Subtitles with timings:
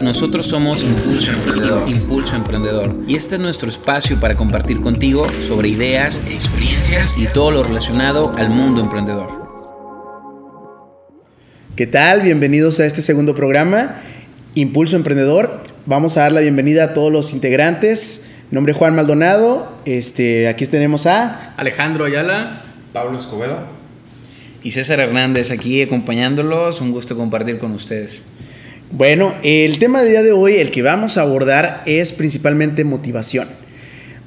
[0.00, 1.88] Nosotros somos Impulso Emprendedor.
[1.88, 2.94] Impulso Emprendedor.
[3.08, 8.30] Y este es nuestro espacio para compartir contigo sobre ideas, experiencias y todo lo relacionado
[8.36, 9.46] al mundo emprendedor.
[11.76, 12.20] ¿Qué tal?
[12.20, 14.02] Bienvenidos a este segundo programa,
[14.54, 15.62] Impulso Emprendedor.
[15.86, 18.34] Vamos a dar la bienvenida a todos los integrantes.
[18.50, 19.78] Mi nombre es Juan Maldonado.
[19.86, 23.60] Este, aquí tenemos a Alejandro Ayala, Pablo Escobedo
[24.62, 26.82] y César Hernández aquí acompañándolos.
[26.82, 28.26] Un gusto compartir con ustedes.
[28.92, 33.48] Bueno, el tema del día de hoy, el que vamos a abordar es principalmente motivación.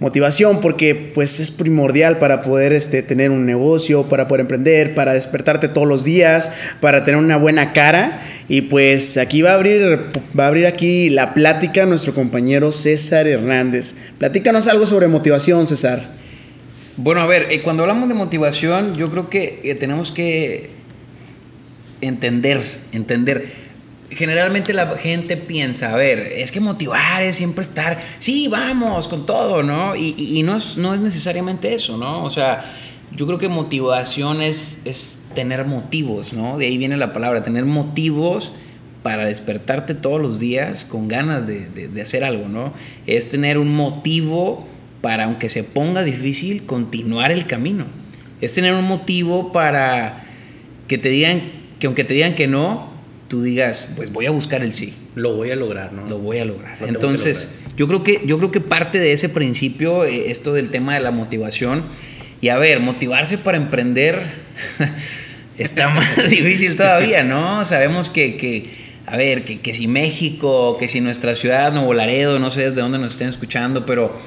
[0.02, 5.14] Motivación porque pues es primordial para poder este, tener un negocio, para poder emprender, para
[5.14, 8.22] despertarte todos los días, para tener una buena cara.
[8.50, 10.00] Y pues aquí va a abrir,
[10.38, 13.96] va a abrir aquí la plática nuestro compañero César Hernández.
[14.18, 16.02] Platícanos algo sobre motivación, César.
[16.98, 20.70] Bueno, a ver, eh, cuando hablamos de motivación, yo creo que eh, tenemos que
[22.02, 23.69] entender, entender.
[24.12, 29.26] Generalmente la gente piensa, a ver, es que motivar es siempre estar, sí, vamos, con
[29.26, 29.96] todo, ¿no?
[29.96, 32.24] Y, no, es, no es necesariamente eso, ¿no?
[32.24, 32.74] O sea,
[33.16, 36.58] yo creo que motivación es, es tener motivos, ¿no?
[36.58, 38.54] De ahí viene la palabra, tener motivos
[39.04, 42.74] para despertarte todos los días con ganas de, de hacer algo, ¿no?
[43.06, 44.68] Es tener un motivo
[45.02, 47.86] para, aunque se ponga difícil, continuar el camino.
[48.42, 50.24] Es tener un motivo para
[50.88, 51.42] que te digan,
[51.80, 52.92] que aunque te digan que no,
[53.30, 54.94] tú digas, pues voy a buscar el sí.
[55.16, 56.06] Lo voy a lograr, ¿no?
[56.10, 56.78] Lo voy a lograr.
[56.86, 60.96] Entonces, yo creo que yo creo que parte de ese principio eh, esto del tema
[60.96, 61.86] de la motivación
[62.42, 64.22] y a ver, motivarse para emprender
[65.58, 67.64] está más difícil todavía, ¿no?
[67.64, 68.72] Sabemos que, que
[69.06, 72.82] a ver, que, que si México, que si nuestra ciudad, Nuevo Laredo, no sé de
[72.82, 74.20] dónde nos estén escuchando, pero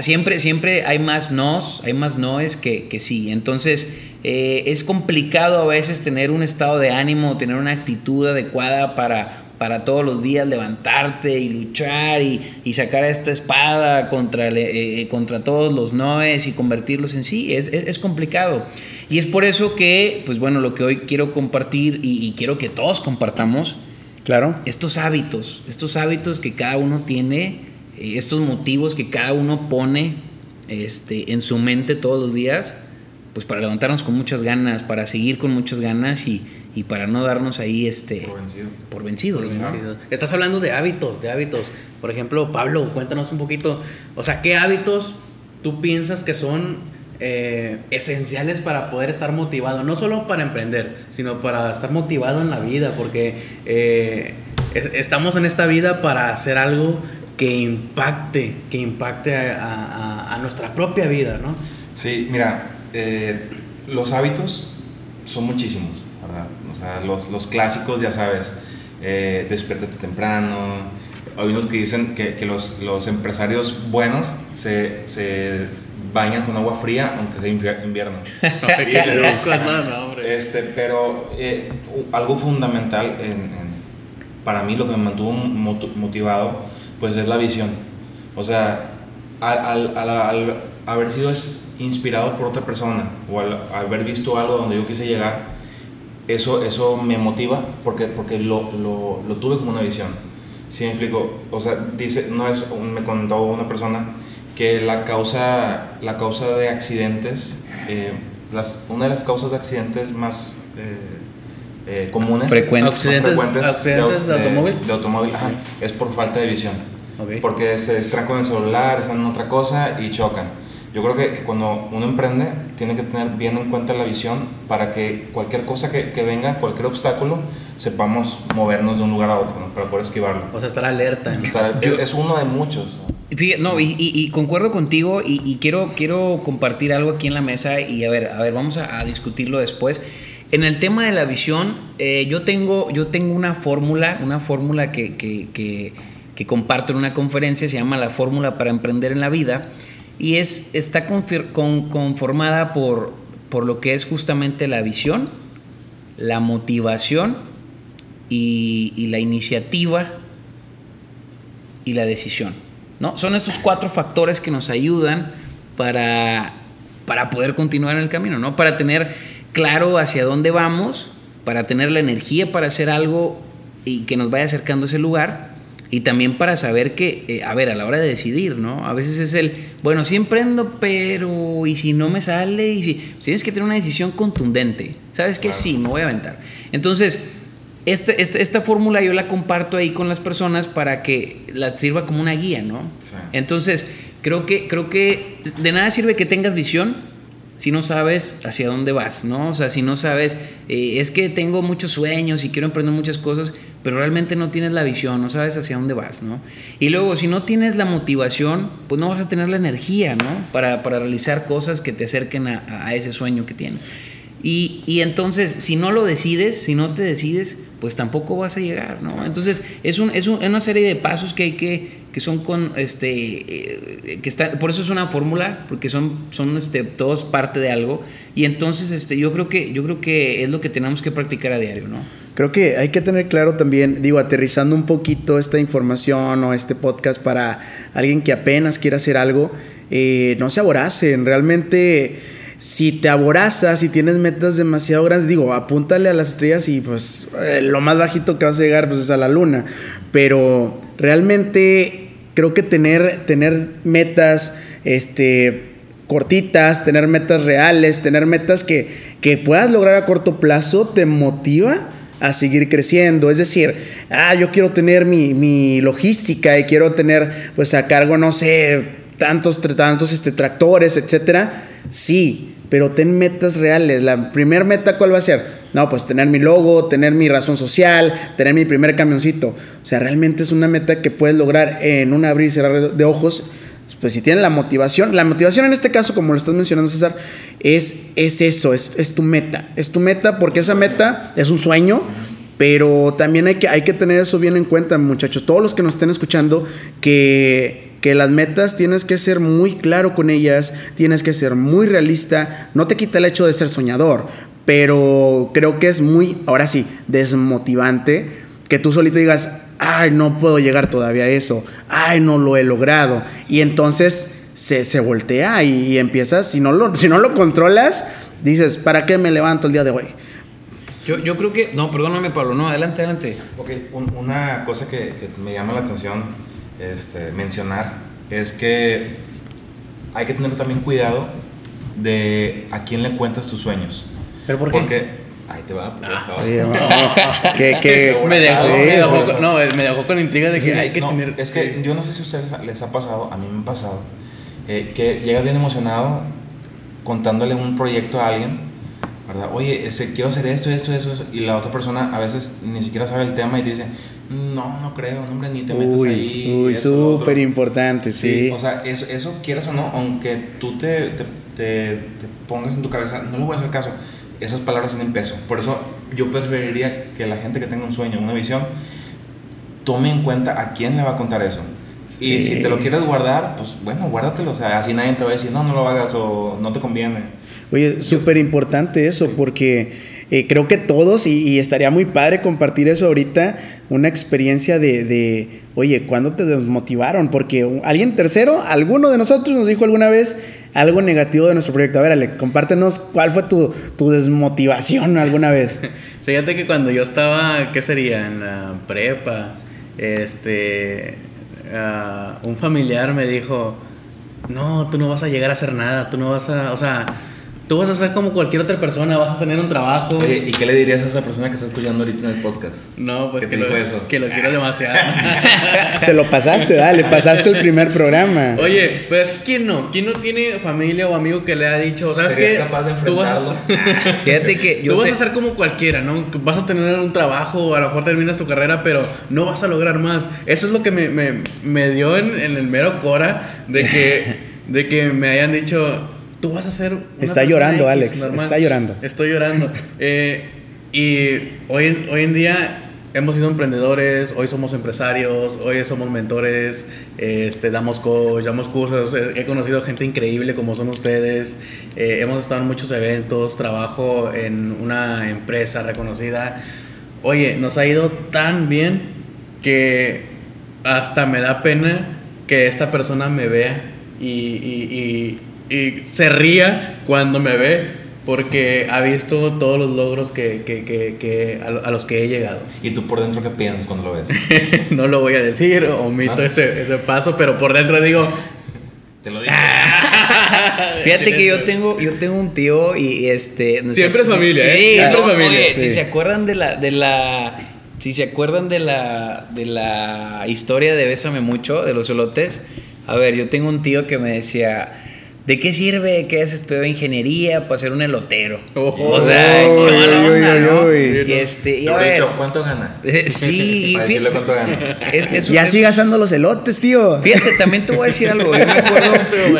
[0.00, 3.30] siempre, siempre hay más nos, hay más noes que, que sí.
[3.30, 8.94] Entonces, eh, es complicado a veces tener un estado de ánimo, tener una actitud adecuada
[8.94, 15.08] para, para todos los días levantarte y luchar y, y sacar esta espada contra, eh,
[15.10, 17.54] contra todos los noes y convertirlos en sí.
[17.54, 18.64] Es, es, complicado.
[19.10, 22.58] Y es por eso que, pues bueno, lo que hoy quiero compartir y, y quiero
[22.58, 23.76] que todos compartamos,
[24.24, 24.54] claro.
[24.66, 30.14] estos hábitos, estos hábitos que cada uno tiene eh, estos motivos que cada uno pone
[30.68, 32.76] este, en su mente todos los días,
[33.34, 37.22] pues para levantarnos con muchas ganas, para seguir con muchas ganas y, y para no
[37.22, 38.28] darnos ahí este,
[38.90, 39.50] por, vencidos.
[40.10, 41.68] Estás hablando de hábitos, de hábitos.
[42.00, 43.82] Por ejemplo, Pablo, cuéntanos un poquito,
[44.16, 45.14] o sea, ¿qué hábitos
[45.62, 46.78] tú piensas que son
[47.20, 49.82] eh, esenciales para poder estar motivado?
[49.82, 54.34] No solo para emprender, sino para estar motivado en la vida, porque eh,
[54.74, 57.00] estamos en esta vida para hacer algo
[57.36, 61.54] que impacte, que impacte a, nuestra propia vida, ¿no?
[61.94, 63.48] Sí, mira, eh,
[63.88, 64.74] los hábitos
[65.24, 66.46] son muchísimos, ¿verdad?
[66.70, 68.52] O sea, los, clásicos, ya sabes,
[69.02, 70.90] eh, despiértate temprano.
[71.36, 75.66] Hay unos que dicen que, los, empresarios buenos se,
[76.12, 77.48] bañan con agua fría, aunque sea
[77.84, 78.18] invierno.
[80.26, 81.70] este, pero eh,
[82.12, 83.16] algo fundamental
[84.44, 86.56] para mí, lo que me mantuvo motivado,
[87.00, 87.70] pues es la visión.
[88.34, 88.92] O sea,
[89.40, 91.30] al, haber sido
[91.82, 95.52] inspirado por otra persona o al, haber visto algo donde yo quise llegar,
[96.28, 100.08] eso, eso me motiva porque, porque lo, lo, tuve como una visión.
[100.70, 101.40] ¿Sí me explico?
[101.50, 104.14] O sea, dice, no es, me contó una persona
[104.56, 108.12] que la causa, la causa de accidentes, eh,
[108.52, 110.96] las, una de las causas de accidentes más eh,
[111.86, 113.36] eh, comunes, frecuentes, accidentes,
[113.84, 115.32] de, automóvil, de automóvil
[115.80, 116.74] es por falta de visión.
[117.40, 120.61] Porque se distraen con el celular, están en otra cosa y chocan.
[120.94, 124.92] Yo creo que, cuando uno emprende, tiene que tener bien en cuenta la visión para
[124.92, 127.38] que cualquier cosa que, que venga, cualquier obstáculo,
[127.78, 130.44] sepamos movernos de un lugar a otro, para poder esquivarlo.
[130.52, 131.32] O sea, estar alerta.
[131.42, 132.98] es uno de muchos.
[133.58, 138.04] no, y, y, concuerdo contigo y, quiero, quiero compartir algo aquí en la mesa y
[138.04, 140.02] a ver, a ver, vamos a, discutirlo después.
[140.50, 144.92] En el tema de la visión, eh, yo, tengo, yo tengo una fórmula, una fórmula
[144.92, 145.94] que, que
[146.34, 149.68] que comparto en una conferencia, se llama La Fórmula para Emprender en la Vida,
[150.18, 153.12] y es, está conformada por,
[153.48, 155.28] por lo que es justamente la visión,
[156.16, 157.36] la motivación
[158.28, 160.10] y, la iniciativa
[161.84, 162.54] y la decisión.
[163.00, 163.16] ¿no?
[163.16, 165.32] Son estos cuatro factores que nos ayudan
[165.76, 166.54] para,
[167.06, 168.56] para poder continuar en el camino, ¿no?
[168.56, 169.14] para tener
[169.52, 171.10] claro hacia dónde vamos,
[171.44, 173.42] para tener la energía para hacer algo
[173.84, 175.51] y que nos vaya acercando a ese lugar
[175.92, 178.84] y también para saber que, eh, a ver, a la hora de decidir, ¿no?
[178.84, 179.52] A veces es el,
[179.82, 182.72] bueno, sí emprendo, pero ¿y si no me sale?
[182.72, 185.52] Y si tienes que tener una decisión contundente, ¿sabes qué?
[185.52, 186.40] Sí, me voy a aventar.
[186.72, 187.28] Entonces,
[187.84, 192.06] Esta, esta, esta fórmula yo la comparto ahí con las personas para que la sirva
[192.06, 192.80] como una guía, ¿no?
[193.00, 193.16] Sí.
[193.32, 193.88] Entonces,
[194.22, 196.94] creo que, creo que de nada sirve que tengas visión
[197.56, 199.48] si no sabes hacia dónde vas, ¿no?
[199.50, 200.36] O sea, si no sabes,
[200.68, 203.52] eh, es que tengo muchos sueños y quiero emprender muchas cosas,
[203.82, 206.40] pero realmente no tienes la visión, no sabes hacia dónde vas, ¿no?
[206.78, 210.30] Y luego, si no tienes la motivación, pues no vas a tener la energía, ¿no?
[210.52, 213.84] Para, para realizar cosas que te acerquen a, ese sueño que tienes.
[214.42, 218.60] Y, y, entonces, si no lo decides, si no te decides, pues tampoco vas a
[218.60, 219.24] llegar, ¿no?
[219.24, 222.38] Entonces, es, un, es, un, es una serie de pasos que hay que, que son
[222.38, 227.24] con, este, eh, que está, por eso es una fórmula, porque son, son este, todos
[227.24, 228.02] parte de algo.
[228.34, 231.52] Y entonces, este, yo creo que, yo creo que es lo que tenemos que practicar
[231.52, 231.98] a diario, ¿no?
[232.34, 236.74] Creo que hay que tener claro también, digo, aterrizando un poquito esta información o este
[236.74, 237.60] podcast para
[237.92, 239.52] alguien que apenas quiera hacer algo,
[239.90, 242.20] eh, no se aboracen, realmente
[242.56, 247.26] si te aborazas y tienes metas demasiado grandes, digo, apúntale a las estrellas y pues
[247.38, 249.64] eh, lo más bajito que vas a llegar pues es a la luna.
[250.12, 255.72] Pero realmente creo que tener, tener metas este,
[256.06, 258.88] cortitas, tener metas reales, tener metas que,
[259.20, 261.91] que puedas lograr a corto plazo, te motiva
[262.22, 263.30] a seguir creciendo.
[263.30, 263.74] Es decir,
[264.08, 268.84] ah, yo quiero tener mi, mi logística y quiero tener pues a cargo, no sé,
[269.18, 271.64] tantos, tantos este, tractores, etcétera.
[271.90, 274.04] Sí, pero ten metas reales.
[274.04, 275.42] La primer meta, ¿cuál va a ser?
[275.72, 279.48] No, pues tener mi logo, tener mi razón social, tener mi primer camioncito.
[279.48, 283.04] O sea, realmente es una meta que puedes lograr en un abrir y cerrar de
[283.04, 283.50] ojos.
[284.00, 287.16] Pues si tienes la motivación, la motivación en este caso, como lo estás mencionando César,
[287.60, 289.68] es, es eso, es, es tu meta.
[289.76, 292.02] Es tu meta porque esa meta es un sueño,
[292.58, 295.46] pero también hay que, hay que tener eso bien en cuenta, muchachos.
[295.46, 296.66] Todos los que nos estén escuchando,
[297.00, 301.86] que que las metas tienes que ser muy claro con ellas, tienes que ser muy
[301.86, 304.26] realista, no te quita el hecho de ser soñador,
[304.66, 308.41] pero creo que es muy, ahora sí, desmotivante
[308.72, 312.64] que tú solito digas, ay, no puedo llegar todavía a eso, ay, no lo he
[312.64, 318.06] logrado, y entonces se, se voltea y, empiezas, si no, lo, si no lo controlas,
[318.42, 320.04] dices, ¿para qué me levanto el día de hoy?
[321.04, 323.36] Yo, yo creo que, no, perdóname Pablo, no, adelante, adelante.
[323.58, 326.24] Ok, un, una cosa que, que me llama la atención
[326.80, 327.92] este, mencionar
[328.30, 329.16] es que
[330.14, 331.28] hay que tener también cuidado
[331.96, 334.06] de a quién le cuentas tus sueños.
[334.46, 334.78] ¿Pero por qué?
[334.78, 335.21] Porque,
[335.52, 335.94] ahí te va.
[336.02, 337.54] Ah.
[337.56, 339.32] que, que, me, dejó, sí, me, dejó, sí.
[339.40, 341.34] no, me dejó con intriga de que Sí, hay que no, tener.
[341.36, 343.64] Es que yo no sé si a ustedes les ha pasado, a mí me ha
[343.64, 344.00] pasado,
[344.68, 346.22] eh, que llegas bien emocionado
[347.04, 348.58] contándole un proyecto a alguien,
[349.26, 349.50] ¿verdad?
[349.52, 352.82] Oye, ese, quiero hacer esto, esto, esto, esto, y la otra persona a veces ni
[352.82, 353.86] siquiera sabe el tema y te dice,
[354.30, 356.62] no, no creo, hombre, ni te metas Uy, ahí.
[356.66, 357.18] uy, esto, lo otro".
[357.20, 358.50] súper importante, sí.
[358.50, 361.24] O sea, eso, eso quieras o no, aunque tú te, te,
[361.56, 363.90] te- te pongas en tu cabeza, no le voy a hacer caso.
[364.42, 365.36] Esas palabras tienen peso.
[365.46, 365.78] Por eso
[366.16, 368.62] yo preferiría que la gente que tenga un sueño, una visión,
[369.84, 371.60] tome en cuenta a quién le va a contar eso.
[372.20, 374.50] Y si te lo quieres guardar, pues bueno, guárdatelo.
[374.50, 376.80] O sea, así nadie te va a decir, no, no lo hagas o no te
[376.80, 377.20] conviene.
[377.70, 383.04] Oye, súper importante eso, porque eh, creo que todos, y, estaría muy padre compartir eso
[383.04, 383.58] ahorita,
[383.90, 387.28] una experiencia de, oye, ¿cuándo te desmotivaron?
[387.28, 390.38] Porque alguien tercero, alguno de nosotros nos dijo alguna vez
[390.72, 391.98] algo negativo de nuestro proyecto.
[391.98, 395.82] A ver, Alex, compártenos cuál fue tu, tu desmotivación alguna vez.
[396.24, 398.26] Fíjate que cuando yo estaba, ¿qué sería?
[398.26, 399.56] En la prepa,
[399.98, 401.16] este,
[401.74, 403.76] ah, un familiar me dijo,
[404.48, 407.04] no, tú no vas a llegar a hacer nada, tú no vas a, o sea,
[407.72, 410.18] tú vas a ser como cualquier otra persona, vas a tener un trabajo.
[410.18, 412.84] Oye, ¿y qué le dirías a esa persona que está escuchando ahorita en el podcast?
[412.98, 414.06] No, pues ¿Qué que lo, dijo eso?
[414.08, 414.94] que lo quiero demasiado.
[416.02, 418.56] Se lo pasaste, dale, pasaste el primer programa.
[418.60, 419.90] Oye, pero es que ¿quién no?
[419.90, 422.58] ¿Quién no tiene familia o amigo que le ha dicho, ¿sabes ¿Serías qué?
[422.58, 424.12] capaz de Tú vas a- enfrentarlo?
[424.26, 426.26] Fíjate que yo Tú vas te- a ser como cualquiera, ¿no?
[426.44, 429.68] Vas a tener un trabajo, a lo mejor terminas tu carrera, pero no vas a
[429.68, 430.28] lograr más.
[430.44, 434.36] Eso es lo que me, me, me dio en, en el mero cora de que,
[434.68, 436.10] de que me hayan dicho,
[436.42, 436.98] tú vas a ser...
[437.20, 437.90] Está llorando, X,
[438.24, 438.96] Alex, está llorando.
[439.00, 439.70] Estoy llorando.
[439.98, 440.44] Eh,
[440.92, 441.28] y
[441.68, 442.78] hoy, en- hoy en día
[443.14, 449.14] hemos sido emprendedores, hoy somos empresarios, hoy somos mentores, este, damos coach, damos cursos.
[449.14, 451.56] He, he conocido gente increíble como son ustedes.
[451.96, 456.62] eh, hemos estado en muchos eventos, trabajo en una empresa reconocida.
[457.22, 459.00] Oye, nos ha ido tan bien
[459.62, 460.22] que
[460.84, 462.18] hasta me da pena
[462.48, 463.80] que esta persona me vea
[464.20, 465.38] y, y- y-
[465.72, 471.16] y se ría cuando me ve porque ha visto todos los logros que, que- que-
[471.18, 472.60] que a, a los que he llegado.
[472.82, 474.28] ¿Y tú por dentro qué piensas cuando lo ves?
[474.90, 476.46] no lo voy a decir, omito Ah.
[476.46, 478.28] ese, ese paso, pero por dentro digo...
[479.24, 479.54] Te lo dije.
[481.04, 483.80] Fíjate que yo tengo, yo tengo un tío y este.
[483.82, 484.76] no sé- Siempre es familia, ¿eh?
[484.76, 485.58] Sí, Siempre no, es familia.
[485.60, 485.80] oye, Sí.
[485.80, 487.58] si se acuerdan de la, de la
[488.00, 492.62] Si se acuerdan de la, de la historia de Bésame Mucho, de los elotes,
[493.06, 494.92] a ver, yo tengo un tío que me decía,
[495.46, 498.60] ¿de qué sirve que has estudiado ingeniería para ser un elotero?
[498.74, 498.90] Oh.
[498.96, 500.98] o sea, Uy, qué mala onda.
[501.26, 502.96] Y este, y a Yo he ver, dicho, ¿cuánto gana?
[503.28, 504.96] sí, y Para decirle cuánto gana.
[505.12, 507.20] es- es- Ya es- sigue asando los elotes, tío.
[507.22, 508.52] Fíjate, también te voy a decir algo.
[508.56, 509.14] Yo me acuerdo,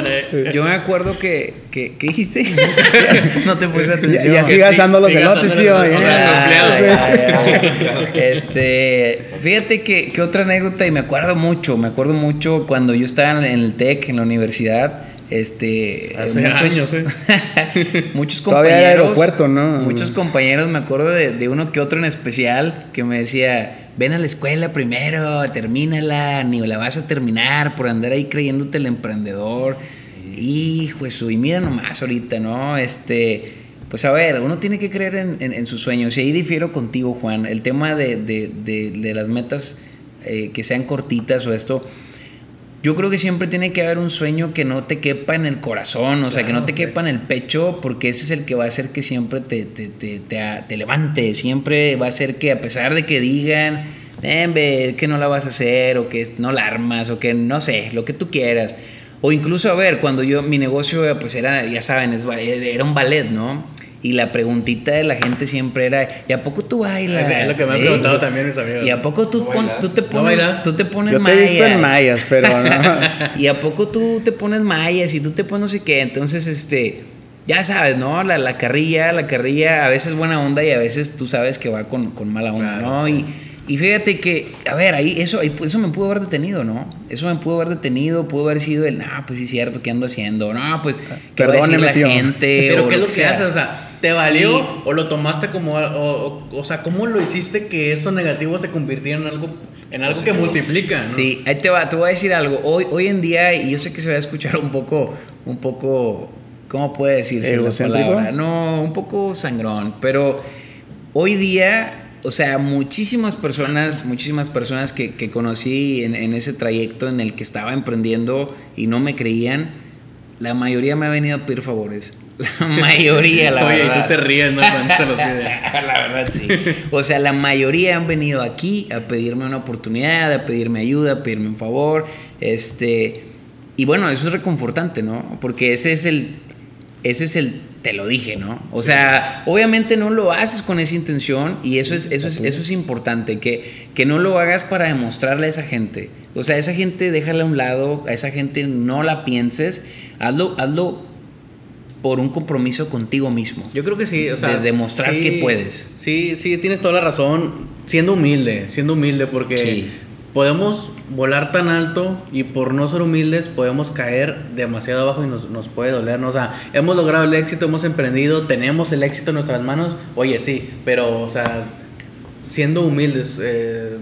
[0.07, 0.51] eh.
[0.55, 2.45] yo me acuerdo que, que ¿qué dijiste?
[3.47, 4.25] no te puse Ya, atención.
[4.35, 5.79] ya Que sigue sí, los sigue elotes, tío.
[5.79, 6.01] los ya.
[6.01, 8.23] Ya, ya, ya.
[8.33, 13.07] Este, fíjate que, que otra anécdota, y me acuerdo mucho, me acuerdo mucho cuando yo
[13.07, 15.12] estaba en el TEC, en la universidad.
[15.33, 17.05] Este, Hace años, ¿eh?
[18.15, 19.03] muchos Todavía compañeros.
[19.05, 19.79] aeropuerto, ¿no?
[19.81, 24.13] Muchos compañeros, me acuerdo de, de uno que otro en especial, que me decía: Ven
[24.13, 28.87] a la escuela primero, termínala, ni la vas a terminar por andar ahí creyéndote el
[28.87, 29.77] emprendedor.
[30.37, 32.77] Hijo, eso, y mira nomás ahorita, ¿no?
[32.77, 33.55] Este.
[33.89, 36.17] Pues a ver, uno tiene que creer en, en- en sus sueños.
[36.17, 37.45] Y ahí difiero contigo, Juan.
[37.47, 39.81] El tema de, de- de- de las metas
[40.25, 41.87] eh, que sean cortitas o esto.
[42.83, 45.61] Yo creo que siempre tiene que haber un sueño que no te quepa en el
[45.61, 48.57] corazón, o sea, que no te quepa en el pecho, porque ese es el que
[48.57, 52.37] va a hacer que siempre te, te, te, te- te levante, siempre va a hacer
[52.37, 53.85] que a pesar de que digan,
[54.25, 57.35] "Eh, ve, que no la vas a hacer, o que no la armas, o que
[57.35, 58.77] no sé, lo que tú quieras.
[59.21, 62.95] O incluso, a ver, cuando yo, mi negocio, pues era, ya saben, es era un
[62.95, 63.65] ballet, ¿no?
[64.05, 67.31] Y la preguntita de la gente siempre era, ¿y a poco tú bailas?
[67.31, 68.85] Es lo que me han Eh, preguntado también mis amigos.
[68.85, 70.65] ¿Y a poco tú, ¿No pon- tú te ¿No pones, bailas?
[70.65, 71.91] tú te pones Yo te he visto en mallas?
[71.91, 72.99] mayas, pero no.
[73.41, 76.01] y a poco tú te pones mallas y tú te pones no sé qué.
[76.01, 77.05] Entonces, este,
[77.47, 78.25] ya sabes, ¿no?
[78.25, 81.69] La, la carrilla, la carrilla a veces buena onda y a veces tú sabes que
[81.69, 83.07] va con, con mala onda, Claro, ¿no?
[83.07, 83.25] sí.
[83.69, 86.91] Y, y fíjate que, a ver, ahí eso, ahí, eso me pudo haber detenido, ¿no?
[87.09, 89.93] Eso me pudo haber detenido, pudo haber sido el, no, pues sí es cierto, ¿qué
[89.93, 90.53] ando haciendo?
[90.53, 90.97] No, pues,
[91.37, 92.09] ¿qué va a decir Perdóneme, la tío.
[92.09, 92.67] gente?
[92.69, 93.31] Pero O ¿qué es lo que sea.
[93.31, 93.47] haces?
[93.47, 95.71] O sea, ¿te valió Y- o lo tomaste como...
[95.73, 95.79] O,
[96.51, 99.49] o- o sea, ¿cómo lo hiciste que eso negativo se convirtiera en algo,
[99.91, 100.97] en algo que multiplica?
[101.03, 101.15] ¿no?
[101.15, 102.61] Sí, ahí te va, te voy a decir algo.
[102.65, 105.15] Hoy, hoy en día, y yo sé que se va a escuchar un poco,
[105.47, 106.29] un poco,
[106.69, 108.33] ¿cómo puede decirse la palabra?
[108.33, 110.41] No, un poco sangrón, pero
[111.15, 117.09] hoy día, o sea, muchísimas personas, muchísimas personas que, que conocí en, en ese trayecto
[117.09, 119.71] en el que estaba emprendiendo y no me creían,
[120.41, 122.15] la mayoría me ha venido a pedir favores.
[122.59, 123.97] La mayoría, la Oye, verdad.
[123.97, 124.63] y tú te ríes, ¿no?
[124.63, 126.49] Te los la verdad, sí.
[126.91, 131.23] O sea, la mayoría han venido aquí a pedirme una oportunidad, a pedirme ayuda, a
[131.23, 132.07] pedirme un favor.
[132.41, 133.25] Este.
[133.77, 135.39] Y bueno, eso es reconfortante, ¿no?
[135.41, 136.31] Porque ese es el.
[137.03, 137.61] Ese es el.
[137.83, 138.63] Te lo dije, ¿no?
[138.71, 142.61] O sea, obviamente no lo haces con esa intención y eso es, eso es, eso
[142.61, 146.09] es importante, que, que no lo hagas para demostrarle a esa gente.
[146.37, 149.85] O sea, esa gente déjala a un lado, a esa gente no la pienses,
[150.21, 151.03] hazlo, hazlo
[152.03, 153.65] por un compromiso contigo mismo.
[153.73, 154.57] Yo creo que sí, o sea...
[154.57, 155.91] De demostrar sí, que puedes.
[155.97, 157.69] Sí, sí, tienes toda la razón.
[157.87, 159.91] Siendo humilde, siendo humilde, porque Sí.
[160.35, 165.49] podemos volar tan alto y por no ser humildes podemos caer demasiado abajo y nos,
[165.51, 166.19] nos puede doler.
[166.19, 166.29] ¿no?
[166.29, 169.97] O sea, hemos logrado el éxito, hemos emprendido, tenemos el éxito en nuestras manos.
[170.17, 171.65] Oye, sí, pero, o sea,
[172.43, 173.39] siendo humildes...
[173.41, 173.97] eh,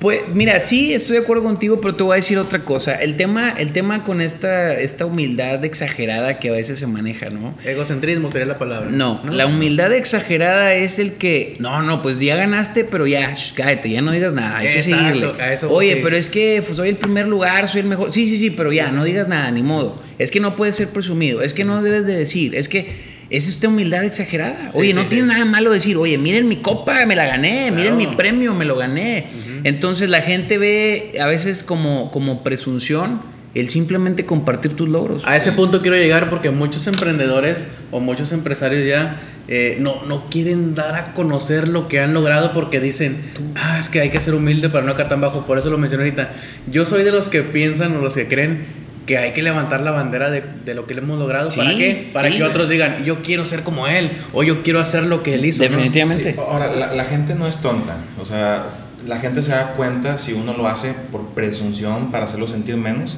[0.00, 2.94] Pues mira, sí, estoy de acuerdo contigo, pero te voy a decir otra cosa.
[2.94, 7.54] El tema, el tema con esta, esta humildad exagerada que a veces se maneja, ¿no?
[7.64, 8.90] egocentrismo sería la palabra.
[8.90, 13.52] No, la humildad exagerada es el que, no, no, pues ya ganaste, pero ya, sh,
[13.54, 15.42] cállate, ya no digas nada, hay Exacto, que seguirle.
[15.42, 18.10] a eso Oye, pero es que pues, soy el primer lugar, soy el mejor.
[18.10, 20.02] Sí, sí, sí, pero ya, no digas nada, ni modo.
[20.18, 23.48] Es que no puedes ser presumido, es que no debes de decir, es que es
[23.48, 24.70] esta humildad exagerada.
[24.74, 25.28] Oye, Sí, no sí, tiene sí.
[25.30, 28.76] nada malo decir, oye, miren mi copa, me la gané, miren mi premio, me lo
[28.76, 29.26] gané.
[29.64, 33.22] Entonces la gente ve a veces como, como presunción
[33.54, 35.22] el simplemente compartir tus logros.
[35.26, 39.16] A ese punto quiero llegar porque muchos emprendedores o muchos empresarios ya
[39.48, 43.16] eh, no, no quieren dar a conocer lo que han logrado porque dicen,
[43.56, 45.46] ah, es que hay que ser humilde para no caer tan bajo.
[45.46, 46.32] Por eso lo mencioné ahorita.
[46.70, 48.64] Yo soy de los que piensan o los que creen
[49.06, 51.50] que hay que levantar la bandera de, de lo que le hemos logrado.
[51.54, 52.10] ¿Para Sí, qué?
[52.12, 52.36] Para sí.
[52.36, 55.44] que otros digan, yo quiero ser como él o yo quiero hacer lo que él
[55.44, 55.62] hizo.
[55.62, 55.68] ¿no?
[55.70, 56.32] Definitivamente.
[56.34, 57.96] Sí, Ahora, la, la gente no es tonta.
[58.20, 58.66] O sea,
[59.06, 63.16] la gente se da cuenta si uno lo hace por presunción para hacerlo sentir menos,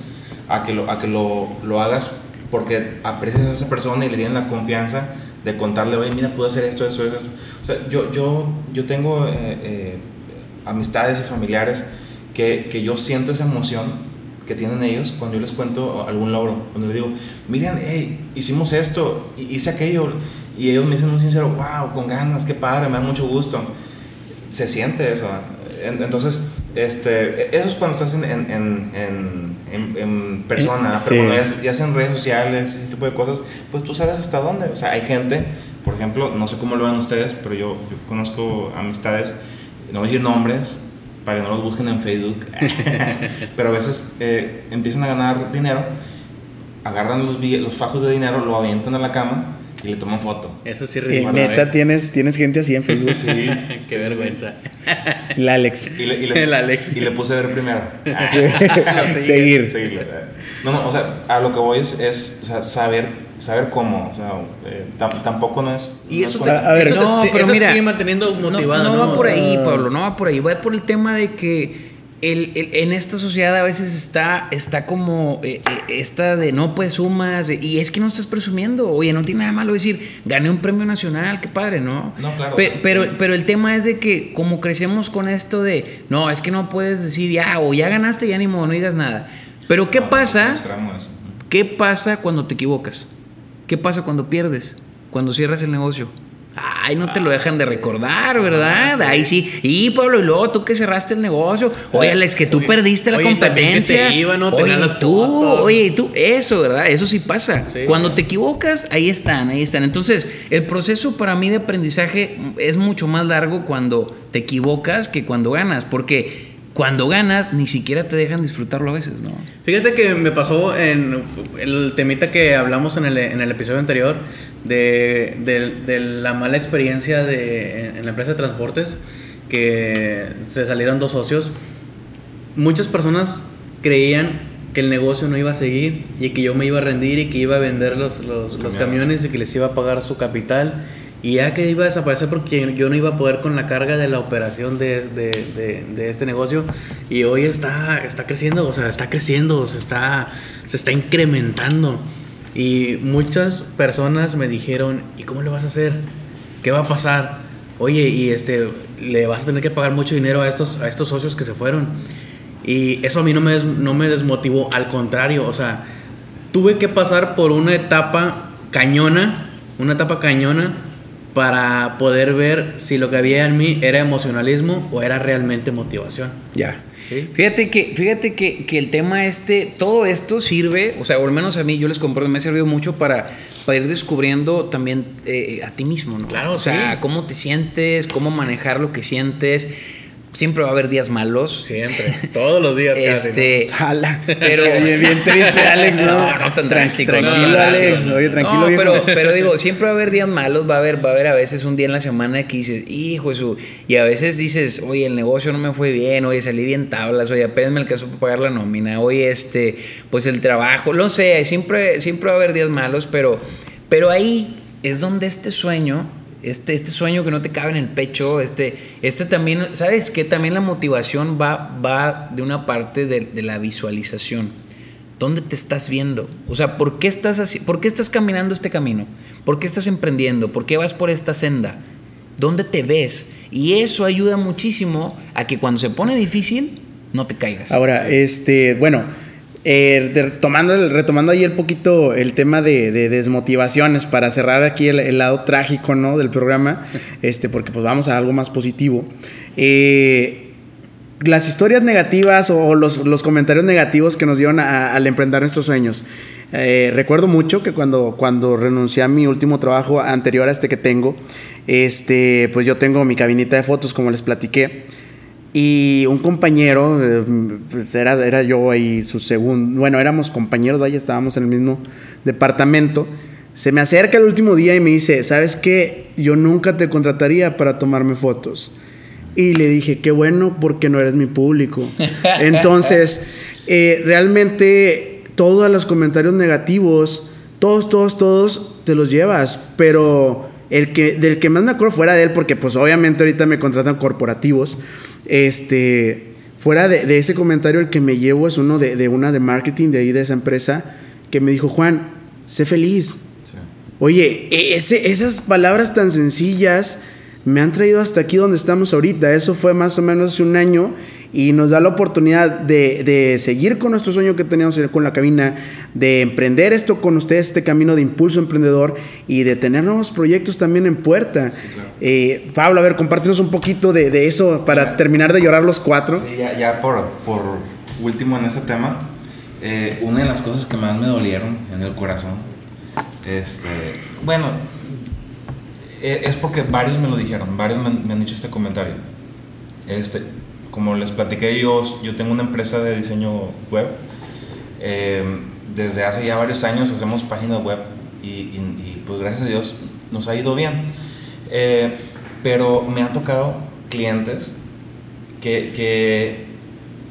[0.49, 2.17] a que lo, a que lo, lo hagas
[2.51, 5.09] porque aprecias a esa persona y le tienes la confianza
[5.45, 7.19] de contarle, oye, mira, puedo hacer esto, esto, esto.
[7.62, 9.97] O sea, yo, yo, yo tengo eh, eh,
[10.65, 11.85] amistades y familiares
[12.35, 14.12] que, que yo siento esa emoción
[14.52, 16.66] que tienen ellos cuando yo les cuento algún logro.
[16.73, 17.11] Cuando les digo,
[17.49, 20.12] miren, hey, hicimos esto, hi- hice aquello.
[20.59, 23.62] Y ellos me dicen muy sincero, wow, con ganas, qué padre, me da mucho gusto.
[24.50, 25.26] Se siente eso.
[25.82, 26.38] En- Entonces,
[26.75, 30.94] este, eso es cuando estás en, en, en, en, en- persona.
[30.94, 31.28] Eh, Pero sí.
[31.28, 33.40] cuando ya, ya sea en redes sociales, ese tipo de cosas,
[33.71, 34.66] pues tú sabes hasta dónde.
[34.66, 35.44] O sea, hay gente,
[35.85, 39.32] por ejemplo, no sé cómo lo ven ustedes, pero yo, yo conozco amistades
[39.92, 40.76] no voy a decir nombres,
[41.25, 42.45] para que no los busquen en Facebook,
[43.57, 45.85] pero a veces eh, empiezan a ganar dinero,
[46.85, 50.61] agarran los, los fajos de dinero, lo avientan a la cama y le toman foto.
[50.64, 51.33] Eso sí Eh, ridículo.
[51.33, 51.67] neta, ¿eh?
[51.67, 53.14] tienes, tienes gente así en Facebook.
[53.14, 53.50] Sí.
[53.88, 54.55] Qué vergüenza.
[55.37, 55.91] El Alex.
[55.99, 56.91] Y le, y le- El Alex.
[56.97, 57.81] y le puse a ver primero.
[59.21, 59.71] Seguir.
[59.71, 60.07] Seguirlo, eh.
[60.64, 63.09] No, no, o sea, a lo que voy es, es o sea, saber,
[63.43, 64.11] saber cómo.
[64.11, 64.33] O sea,
[64.67, 65.91] eh, tam- tampoco no es.
[66.09, 66.87] Y no eso es te, con- A ver.
[66.89, 68.85] eso te- No, pero eso te mira, sigue manteniendo No- motivado.
[68.85, 69.09] No, ¿no?
[69.11, 70.41] va por sea, ahí, Pablo, no va por ahí.
[70.41, 74.87] Va por el tema de que el, el- en esta sociedad a veces está, está
[74.87, 78.89] como eh, eh, esta de no pues sumas y es que no estás presumiendo.
[78.91, 82.13] Oye, no tiene nada malo decir, gané un premio nacional, qué padre, ¿no?
[82.19, 82.55] No, claro.
[82.55, 86.41] Pe- pero, pero el tema es de que como crecemos con esto de, no, es
[86.41, 89.29] que no puedes decir ya, o ya ganaste, ya ni modo, no digas nada.
[89.67, 90.55] Pero ¿qué no, pasa?
[90.55, 91.13] no.
[91.49, 93.07] ¿Qué pasa cuando te equivocas?
[93.73, 94.76] ¿Qué pasa cuando pierdes?
[95.11, 96.07] Cuando cierras el negocio.
[96.55, 99.00] Ay, no te lo dejan de recordar, ¿verdad?
[99.00, 99.50] Ahí sí.
[99.62, 101.73] Y Pablo, y luego tú que cerraste el negocio.
[101.93, 104.09] Oye, Alex, que tú Oye, perdiste la oye, competencia.
[104.09, 104.49] te iba, ¿no?
[104.50, 105.61] Oye, las tú, fotos.
[105.61, 106.87] oye, y tú, eso, ¿verdad?
[106.87, 107.67] Eso sí pasa.
[107.73, 107.85] Sí.
[107.87, 109.85] Cuando te equivocas, ahí están, ahí están.
[109.85, 115.25] Entonces, el proceso para mí de aprendizaje es mucho más largo cuando te equivocas que
[115.25, 119.31] cuando ganas, porque cuando ganas ni siquiera te dejan disfrutarlo a veces, ¿no?
[119.64, 121.23] Fíjate que me pasó en
[121.59, 124.17] el temita que hablamos en el, en el episodio anterior
[124.64, 128.97] de, de- de la mala experiencia de, en, la empresa de transportes,
[129.49, 131.50] que se salieron dos socios.
[132.57, 133.45] Muchas personas
[133.83, 134.41] creían
[134.75, 137.26] que el negocio no iba a seguir y que yo me iba a rendir y
[137.29, 138.76] que iba a vender los, los, los camiones.
[138.79, 140.85] camiones y que les iba a pagar su capital.
[141.23, 143.97] Y ya que iba a desaparecer porque yo no iba a poder con la carga
[143.97, 146.64] de la operación de, de, de- este negocio.
[147.11, 150.29] Y hoy está, está creciendo, o sea, está creciendo, se está,
[150.67, 152.00] se está incrementando.
[152.57, 155.93] Y muchas personas me dijeron, ¿y cómo le vas a hacer?
[156.64, 157.38] ¿Qué va a pasar?
[157.79, 158.69] Oye, y este,
[159.00, 161.55] le vas a tener que pagar mucho dinero a estos, a estos socios que se
[161.55, 161.87] fueron.
[162.64, 165.85] Y eso a mí no me, des- no me desmotivó, al contrario, o sea,
[166.52, 170.73] tuve que pasar por una etapa cañona, una etapa cañona
[171.34, 176.30] para poder ver si lo que había en mí era emocionalismo o era realmente motivación.
[176.54, 176.82] Ya.
[177.08, 177.28] Sí.
[177.32, 181.32] Fíjate que, fíjate que, que el tema este, todo esto sirve, o sea, o al
[181.32, 183.30] menos a mí, yo les comparto, me ha servido mucho para,
[183.66, 186.28] para ir descubriendo también eh, a ti mismo, ¿no?
[186.28, 186.99] Claro, O sea, sí.
[187.00, 189.68] cómo te sientes, cómo manejar lo que sientes.
[190.32, 191.64] Siempre va a haber días malos.
[191.66, 194.23] Siempre, todos los días casi, Este, Jala.
[194.26, 196.06] Pero- bien, bien triste, Alex, ¿no?
[196.32, 198.06] No, no tan drástico, Tranquilo, no, Alex.
[198.08, 201.04] Oye, tranquilo, No, pero, pero digo, siempre va a haber días malos, va a haber,
[201.04, 203.56] va a haber a veces un día en la semana que dices, hijo de su.
[203.88, 207.30] Y a veces dices, oye, el negocio no me fue bien, oye, salí bien tablas,
[207.30, 209.76] oye, apenas me alcanzó para pagar la nómina, oye, este,
[210.08, 213.38] pues el trabajo, no sé, siempre, siempre va a haber días malos, pero,
[213.90, 216.22] pero ahí es donde este sueño.
[216.43, 220.25] Este, este sueño que no te cabe en el pecho, este, este también, ¿sabes qué?
[220.25, 224.50] También la motivación va, va de una parte de, de la visualización.
[225.21, 226.28] ¿Dónde te estás viendo?
[226.49, 229.07] O sea, ¿por qué estás así, por qué estás caminando este camino?
[229.45, 230.52] ¿Por qué estás emprendiendo?
[230.52, 231.78] ¿Por qué vas por esta senda?
[232.39, 233.28] ¿Dónde te ves?
[233.52, 236.81] Y eso ayuda muchísimo a que cuando se pone difícil
[237.13, 237.71] no te caigas.
[237.71, 239.05] Ahora, este, bueno,
[239.65, 244.89] eh, de- tomando retomando ahí el poquito el tema de, de desmotivaciones para cerrar aquí
[244.89, 246.19] el, el lado trágico, ¿no?
[246.19, 246.87] Del programa,
[247.23, 249.05] este, porque pues vamos a algo más positivo.
[249.57, 250.49] Eh,
[251.25, 255.67] las historias negativas o los, los comentarios negativos que nos dieron a- al emprender nuestros
[255.67, 256.05] sueños.
[256.53, 260.77] Eh, recuerdo mucho que cuando, cuando renuncié a mi último trabajo anterior a este que
[260.77, 261.15] tengo,
[261.69, 264.83] este, pues yo tengo mi cabinita de fotos, como les platiqué.
[265.54, 267.25] Y un compañero, eh,
[267.71, 271.78] pues era, era yo ahí su segundo, bueno, éramos compañeros, vaya, estábamos en el mismo
[272.25, 273.06] departamento.
[273.54, 276.06] Se me acerca el último día y me dice, ¿sabes qué?
[276.17, 278.73] Yo nunca te contrataría para tomarme fotos.
[279.36, 281.86] Y le dije, qué bueno porque no eres mi público.
[282.41, 283.26] Entonces,
[283.67, 291.13] eh, realmente todos los comentarios negativos, todos, todos, todos te los llevas, pero el que,
[291.13, 294.78] del que más me acuerdo fuera de él, porque pues obviamente ahorita me contratan corporativos,
[295.26, 299.32] este, fuera de, de ese comentario el que me llevo es uno de, de una
[299.32, 300.97] de marketing de ahí de esa empresa,
[301.30, 302.11] que me dijo, Juan,
[302.47, 303.56] sé feliz, Sí.
[303.99, 306.99] Oye, e- ese- esas palabras tan sencillas
[307.45, 309.32] me han traído hasta aquí donde estamos ahorita.
[309.35, 310.95] Eso fue más o menos hace un año
[311.32, 315.12] y nos da la oportunidad de, de seguir con nuestro sueño que teníamos con la
[315.12, 315.54] cabina,
[315.95, 320.58] de emprender esto con ustedes, este camino de impulso emprendedor y de tener nuevos proyectos
[320.58, 321.50] también en puerta.
[321.75, 321.88] claro.
[322.00, 324.97] Eh, Pablo, a ver, compártenos un poquito de, de eso para Mira.
[324.97, 326.18] terminar de llorar los cuatro.
[326.18, 327.40] Sí, ya, ya por, por
[328.02, 329.00] último en este tema,
[329.62, 332.32] eh, una de las cosas que más me dolieron en el corazón,
[333.26, 333.68] este,
[334.25, 334.47] bueno,
[336.02, 338.95] eh, es porque varios me lo dijeron, varios me, me han dicho este comentario.
[339.86, 340.21] este,
[340.73, 343.87] como les platiqué, yo, yo tengo una empresa de diseño web.
[344.80, 345.23] Eh,
[345.76, 347.78] desde hace ya varios años hacemos páginas web
[348.23, 349.76] y, pues gracias a Dios
[350.11, 350.73] nos ha ido bien.
[351.50, 351.95] Eh,
[352.43, 353.54] pero me han tocado
[353.91, 354.56] clientes
[355.43, 356.47] que, que,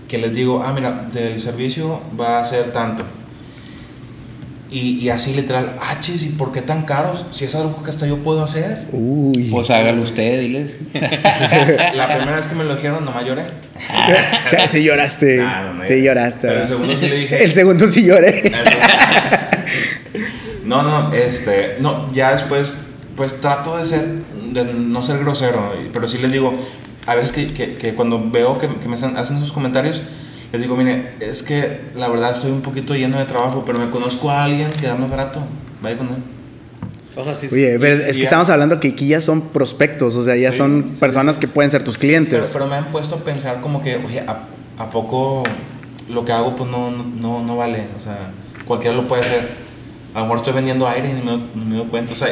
[0.08, 3.04] que, les digo, ah, mira, del servicio va a ser tanto.
[4.72, 7.26] Y, y así literal, ah, chis, ¿y por qué tan caros?
[7.32, 8.86] Si es algo que hasta yo puedo hacer.
[8.94, 9.50] Uy.
[9.52, 10.76] Pues hágalo usted, diles.
[10.94, 13.44] La primera vez que me lo dijeron, no me lloré.
[14.48, 15.42] o sea, sí lloraste.
[15.42, 16.48] Ah, no, no, sí lloraste.
[16.48, 17.44] Pero el segundo sí le dije.
[17.44, 18.52] El segundo sí lloré.
[20.64, 22.78] No, no, este, no, ya después,
[23.18, 24.06] pues trato de ser,
[24.54, 26.54] de no ser grosero, pero sí les digo,
[27.08, 30.02] a veces que, que, que cuando veo que, que me están, hacen esos comentarios,
[30.52, 33.90] les digo, mire, es que la verdad estoy un poquito lleno de trabajo, pero me
[33.90, 35.42] conozco a alguien que da más barato,
[35.82, 36.16] vaya con él.
[37.16, 40.16] O sea, sí, Oye, pero es que ya- estamos hablando que aquí ya son prospectos,
[40.16, 41.42] o sea, ya Sí, son sí, personas sí.
[41.42, 42.50] que pueden ser tus Pero, clientes.
[42.54, 44.44] pero me han puesto a pensar como que, oye, ¿a,
[44.78, 45.44] a poco
[46.10, 47.86] lo que hago pues no, no- no, no vale?
[47.98, 48.32] O sea,
[48.66, 49.50] cualquiera lo puede hacer.
[50.14, 52.12] A lo mejor estoy vendiendo aire y ni me, me doy cuenta.
[52.14, 52.28] O sea,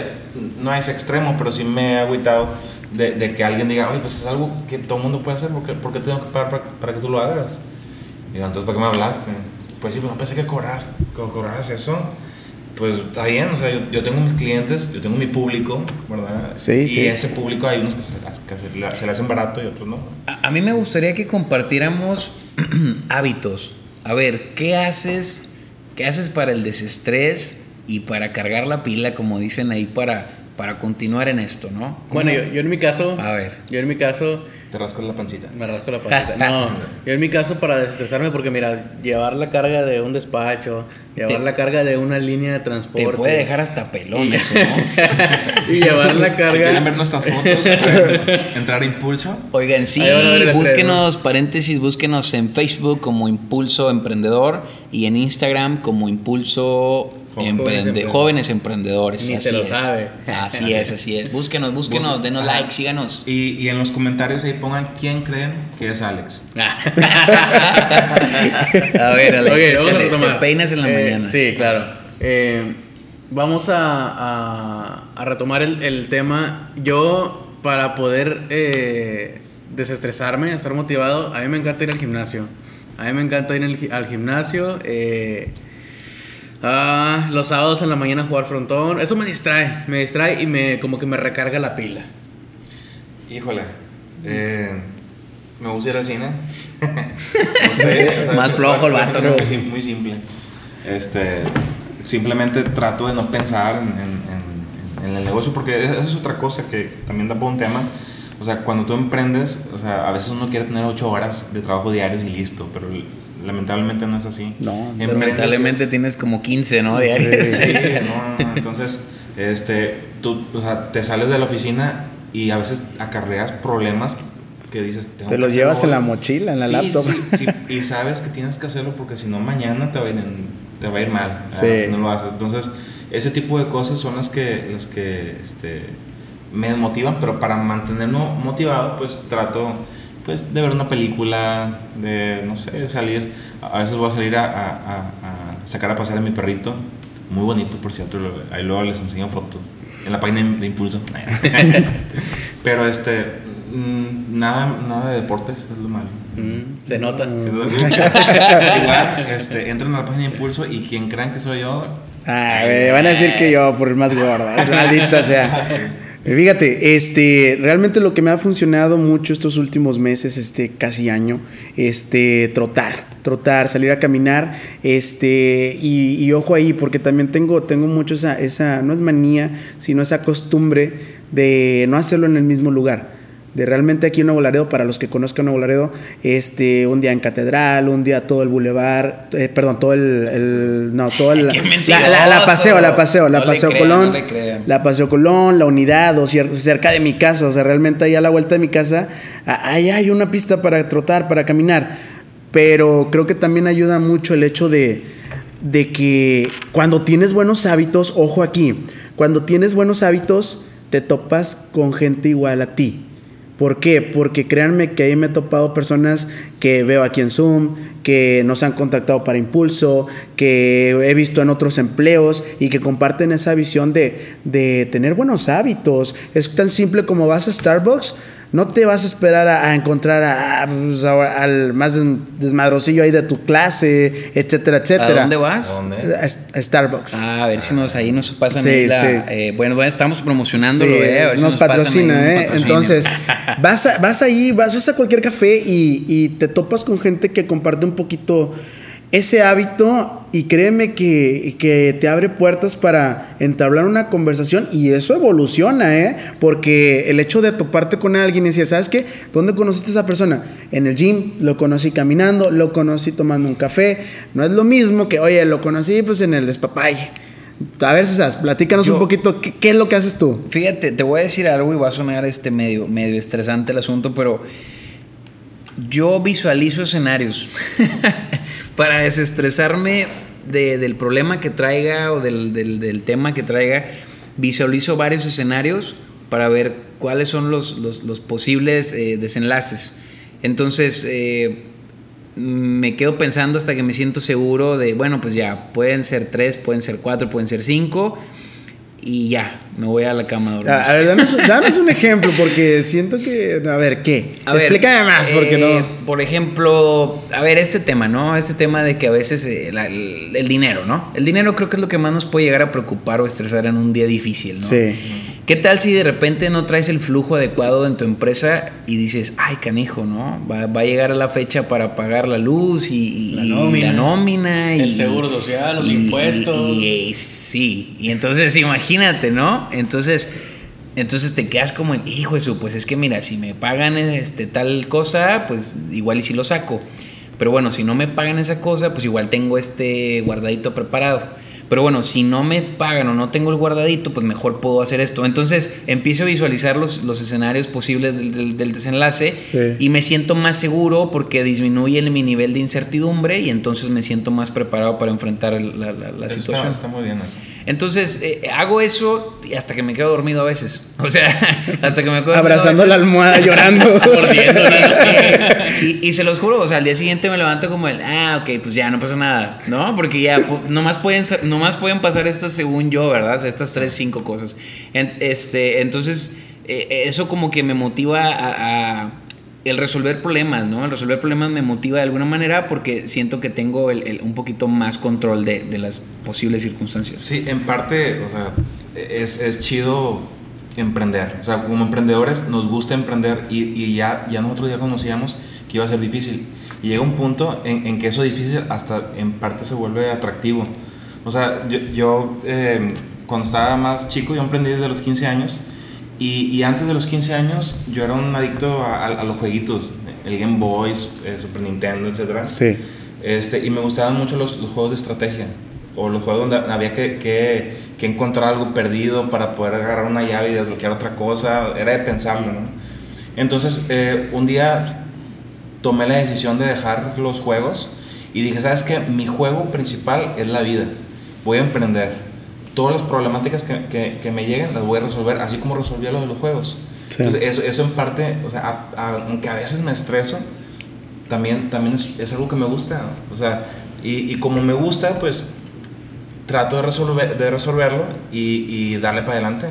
[0.61, 2.47] no a ese extremo, pero sí me he agüitado
[2.93, 5.49] de, de que alguien diga, oye, pues es algo que todo el mundo puede hacer,
[5.49, 7.57] ¿por qué, por qué tengo que pagar para, para que tú lo hagas?
[8.33, 9.31] Y yo, entonces, ¿para qué me hablaste?
[9.81, 11.97] Pues sí, pues no pensé que cobras, que cobraras eso.
[12.75, 16.53] Pues está bien, o sea, yo, yo tengo mis clientes, yo tengo mi público, ¿verdad?
[16.55, 17.05] Sí, y sí.
[17.07, 18.13] ese público hay unos que, se,
[18.47, 19.97] que se le- se le hacen barato y otros no.
[20.27, 22.31] A, a mí me gustaría que compartiéramos
[23.09, 23.71] hábitos.
[24.05, 25.49] A ver, ¿qué haces?
[25.97, 30.79] ¿Qué haces para el desestrés y para cargar la pila, como dicen ahí, para, para
[30.79, 31.97] continuar en esto, ¿no?
[32.09, 32.43] Bueno, ¿Cómo?
[32.45, 33.19] yo, yo en mi caso.
[33.19, 33.57] A ver.
[33.69, 34.45] Yo en mi caso.
[34.71, 35.47] Te rascas la pancita.
[35.57, 36.35] Me rasco la patita.
[36.37, 36.69] No,
[37.05, 41.37] yo en mi caso para desestresarme, porque mira, llevar la carga de un despacho, llevar
[41.37, 43.17] Te- la carga de una línea de Te transporte.
[43.17, 45.73] puede dejar hasta pelón eso, ¿no?
[45.73, 46.79] y llevar la Si quieren carga.
[46.81, 47.65] ver nuestras fotos,
[48.55, 49.35] entrar a Impulso.
[49.53, 50.03] Oigan, sí,
[50.53, 57.77] búsquenos, paréntesis, búsquenos en Facebook como Impulso Emprendedor y en Instagram como Impulso Jóvenes Emprende-
[57.77, 58.11] Emprendedores.
[58.11, 59.29] Jóvenes Emprendedores.
[59.29, 59.69] Ni así se lo es.
[59.69, 60.07] sabe.
[60.27, 61.31] Así es, así es.
[61.31, 62.59] Búsquenos, búsquenos, Bus- denos Ajá.
[62.61, 63.23] like, síganos.
[63.25, 66.41] Y, y en los comentarios ahí pongan quién creen que es Alex.
[68.99, 71.29] A ver, Alex, Ok, vamos a te peinas en la Eh, mañana.
[71.29, 71.85] Sí, claro.
[72.19, 72.73] Eh,
[73.29, 76.71] vamos a, a- a retomar el, el tema.
[76.83, 79.39] Yo, para poder eh,
[79.75, 82.45] desestresarme, estar motivado, a mí me encanta ir al gimnasio.
[82.97, 84.79] A mí me encanta ir al gi- al gimnasio.
[84.83, 85.53] eh,
[86.63, 88.99] ah, los sábados en la mañana jugar frontón.
[88.99, 89.83] Eso me distrae.
[89.87, 92.01] Me distrae y me como que me recarga la pila.
[93.29, 93.61] Híjole.
[94.23, 94.71] eh,
[95.61, 96.27] me gusta ir al cine.
[96.81, 98.09] no sé.
[98.09, 99.69] o sea, Más flojo el vato, muy, ¿no?
[99.69, 100.15] muy simple.
[100.87, 101.43] Este,
[102.05, 106.37] simplemente trato de no pensar en, en- en- en el negocio porque esa es otra
[106.37, 107.81] cosa que también da por un tema.
[108.39, 111.61] O sea, cuando tú emprendes, o sea, a veces uno quiere tener ocho horas de
[111.61, 112.87] trabajo diarios y listo, pero
[113.45, 114.55] lamentablemente no es así.
[114.59, 116.99] No, lamentablemente es- tienes como 15, ¿no?
[116.99, 117.45] Diarios.
[117.45, 117.73] Sí,
[118.39, 118.99] no, no, entonces,
[119.37, 124.17] este, tú, o sea, te sales de la oficina y a veces acarreas problemas
[124.71, 127.03] que dices, tengo Te los llevas en la mochila, en la Sí, laptop.
[127.05, 130.09] sí, sí, y sabes que tienes que hacerlo porque si no mañana te va a
[130.09, 130.47] ir, en-
[130.79, 131.65] te va a ir mal Sí.
[131.85, 132.31] si no lo haces.
[132.33, 132.69] Entonces,
[133.11, 135.81] ese tipo de cosas son las que, las que este,
[136.53, 139.73] me desmotivan, pero para mantenerme motivado, pues trato
[140.29, 143.33] pues, de ver una película, de, no sé, salir.
[143.61, 146.75] A veces voy a salir a, a- a- a sacar a pasear a mi perrito.
[147.31, 148.19] Muy bonito, por cierto.
[148.51, 149.59] Ahí luego les enseño fotos.
[150.05, 151.01] En la página de Impulso.
[152.63, 153.25] Pero este,
[153.73, 156.07] mm, nada, nada de deportes es lo malo.
[156.37, 157.25] Mm, se nota.
[157.45, 157.69] Igual,
[159.31, 161.87] este, entran a la página de Impulso y quien crean que soy yo,
[162.27, 164.45] Ah, me van a decir que yo por el más gordo.
[164.69, 165.49] Maldita sea.
[166.23, 171.39] Fíjate, este, realmente lo que me ha funcionado mucho estos últimos meses, este, casi año,
[171.77, 174.53] este, trotar, trotar, salir a caminar,
[174.83, 179.61] este, y, y ojo ahí, porque también tengo, tengo mucho esa, esa, no es manía,
[179.77, 180.93] sino esa costumbre
[181.31, 183.18] de no hacerlo en el mismo lugar.
[183.59, 185.91] De realmente aquí en Nuevo Laredo, para los que conozcan Nuevo Laredo,
[186.23, 190.95] este, un día en Catedral, un día todo el Boulevard, eh, perdón, todo el, el-
[190.95, 191.47] no, todo el,
[191.87, 194.13] la, la- paseo, la paseo, la No paseo Colón, no
[194.65, 198.21] la paseo Colón, la unidad, o cerca de mi casa, o sea, realmente ahí a
[198.21, 199.09] la vuelta de mi casa,
[199.45, 201.97] ahí hay una pista para trotar, para caminar,
[202.51, 205.03] pero creo que también ayuda mucho el hecho de,
[205.61, 208.75] de que cuando tienes buenos hábitos, ojo aquí,
[209.15, 213.05] cuando tienes buenos hábitos, te topas con gente igual a ti.
[213.59, 214.01] ¿Por qué?
[214.01, 216.29] Porque créanme que ahí me he topado personas
[216.61, 221.49] que veo aquí en Zoom, que nos han contactado para Impulso, que he visto en
[221.49, 226.15] otros empleos y que comparten esa visión de, de tener buenos hábitos.
[226.33, 228.15] Es tan simple como vas a Starbucks,
[228.51, 232.03] No te vas a esperar a, a encontrar a- a, pues, a- al más des-
[232.39, 235.05] desmadrocillo ahí de tu clase, etcétera, etcétera.
[235.19, 235.69] ¿A dónde vas?
[235.69, 236.15] ¿A dónde?
[236.15, 236.23] A,
[236.57, 237.13] a Starbucks.
[237.13, 239.07] Ah, a ver si nos ahí nos pasan Sí, ahí la- sí.
[239.29, 242.49] eh, bueno, bueno, estamos promocionándolo, Sí, eh, a ver si nos, pasan ahí patrocina, ¿eh?
[242.55, 243.05] Entonces,
[243.61, 247.29] vas, a- vas ahí, vas, vas a cualquier café y, y te topas con gente
[247.29, 248.53] que comparte un poquito
[249.11, 255.15] ese hábito y créeme que, que te abre puertas para entablar una conversación y eso
[255.15, 256.15] evoluciona, ¿eh?
[256.39, 259.05] Porque el hecho de toparte con alguien y decir, ¿sabes qué?
[259.33, 260.43] ¿Dónde conociste a esa persona?
[260.71, 263.97] En el gym, lo conocí caminando, lo conocí tomando un café.
[264.35, 267.09] No es lo mismo que, oye, lo conocí pues en el despapalle.
[267.81, 270.39] A ver, César, platícanos Yo- un poquito, ¿qué, qué es lo que haces tú?
[270.51, 273.79] Fíjate, te voy a decir algo y va a sonar este medio, medio estresante el
[273.79, 274.43] asunto, pero
[275.89, 277.49] yo visualizo escenarios
[278.79, 280.07] para desestresarme
[280.49, 283.83] de- del problema que traiga o del, tema que traiga.
[284.37, 285.97] Visualizo varios escenarios
[286.29, 287.73] para ver cuáles son los
[288.25, 289.97] posibles eh, desenlaces.
[290.43, 291.63] Entonces, eh,
[292.37, 296.55] me quedo pensando hasta que me siento seguro de, bueno, pues ya, pueden ser tres,
[296.55, 298.17] pueden ser cuatro, pueden ser cinco,
[299.01, 300.71] y ya, me voy a la cama a dormir.
[300.71, 303.61] A, ver, danos, danos un ejemplo, porque siento que.
[303.67, 304.35] A ver, ¿qué?
[304.45, 306.05] A ver, Explícame más, porque eh, no.
[306.05, 308.35] Por ejemplo, a ver, este tema, ¿no?
[308.35, 311.11] Este tema de que a veces eh, el, el dinero, ¿no?
[311.15, 313.65] El dinero creo que es lo que más nos puede llegar a preocupar o estresar
[313.65, 314.67] en un día difícil, ¿no?
[314.67, 314.95] Sí.
[315.49, 319.33] ¿Qué tal si de repente no traes el flujo adecuado en tu empresa y dices,
[319.37, 320.39] ay, canijo, ¿no?
[320.47, 323.49] Va, va a llegar a la fecha para pagar la luz y, y- La y
[323.49, 323.87] nómina.
[323.87, 326.77] la nómina y El seguro social, los impuestos.
[326.77, 329.67] Y, y- sí, y entonces imagínate, ¿no?
[329.71, 330.31] Entonces,
[330.95, 334.45] entonces te quedas como, en, hijo eso, pues es que mira, si me pagan este
[334.45, 336.79] tal cosa, pues igual y si lo saco.
[337.39, 341.27] Pero bueno, si no me pagan esa cosa, pues igual tengo este guardadito preparado.
[341.69, 344.99] Pero bueno, si no me pagan o no tengo el guardadito, pues mejor puedo hacer
[345.01, 345.23] esto.
[345.25, 349.57] Entonces empiezo a visualizar los, los escenarios posibles del, del- del desenlace Sí.
[349.79, 354.01] y me siento más seguro porque disminuye el- mi nivel de incertidumbre y entonces me
[354.01, 356.73] siento más preparado para enfrentar el- la, la- la Eso situación.
[356.73, 357.35] Está, está muy bien eso.
[357.69, 360.81] Entonces eh, hago eso y hasta que me quedo dormido a veces.
[360.97, 361.29] O sea,
[361.83, 363.85] hasta que me quedo Abrazando la almohada llorando.
[365.83, 368.41] y, y se los juro, o sea, al día siguiente me levanto como el, ah,
[368.41, 369.95] ok, pues ya no pasa nada, ¿no?
[369.95, 373.45] Porque ya nomás pueden, nomás pueden pasar estas según yo, ¿verdad?
[373.45, 374.57] Estas tres, cinco cosas.
[374.93, 379.11] Este, entonces, eh, eso como que me motiva a, a
[379.65, 380.85] el resolver problemas, ¿no?
[380.85, 384.67] El resolver problemas me motiva de alguna manera porque siento que tengo el- un poquito
[384.67, 387.21] más control de, de las posibles circunstancias.
[387.21, 388.53] Sí, en parte, o sea,
[388.95, 390.21] es, es chido
[390.77, 391.37] emprender.
[391.41, 395.35] O sea, como emprendedores nos gusta emprender y, ya, ya nosotros ya conocíamos
[395.67, 396.45] que iba a ser difícil.
[396.81, 400.63] Y llega un punto en, en que eso difícil hasta en parte se vuelve atractivo.
[401.25, 402.93] O sea, yo, yo eh,
[403.27, 405.59] cuando estaba más chico, yo emprendí desde los 15 años.
[406.19, 409.37] Y, y antes de los 15 años, yo era un adicto a, a- a los
[409.37, 409.93] jueguitos.
[410.25, 412.45] El Game Boy, eh, Super Nintendo, etc.
[412.45, 412.77] Sí.
[413.23, 415.47] Este, y me gustaban mucho los, los juegos de estrategia.
[415.95, 420.23] O los juegos donde había que, que, que encontrar algo perdido para poder agarrar una
[420.23, 421.69] llave y desbloquear otra cosa.
[421.77, 422.69] Era de pensarlo, ¿no?
[423.37, 425.05] Entonces, eh, un día
[425.81, 427.87] tomé la decisión de dejar los juegos
[428.33, 428.99] y dije, ¿sabes qué?
[428.99, 430.83] Mi juego principal es la vida.
[431.45, 432.13] Voy a emprender.
[432.79, 436.11] Todas las problemáticas que, que, que me lleguen las voy a resolver, así como resolvía
[436.13, 436.77] lo de los juegos.
[437.09, 437.23] Sí.
[437.23, 438.61] Entonces, eso, eso en parte, o sea,
[438.95, 440.39] a- a- aunque a veces me estreso,
[441.27, 443.01] también, también es, es algo que me gusta.
[443.33, 443.65] O sea,
[444.01, 445.43] y, y como me gusta, pues
[446.45, 449.67] trato de, resolver, de resolverlo y, y darle para adelante.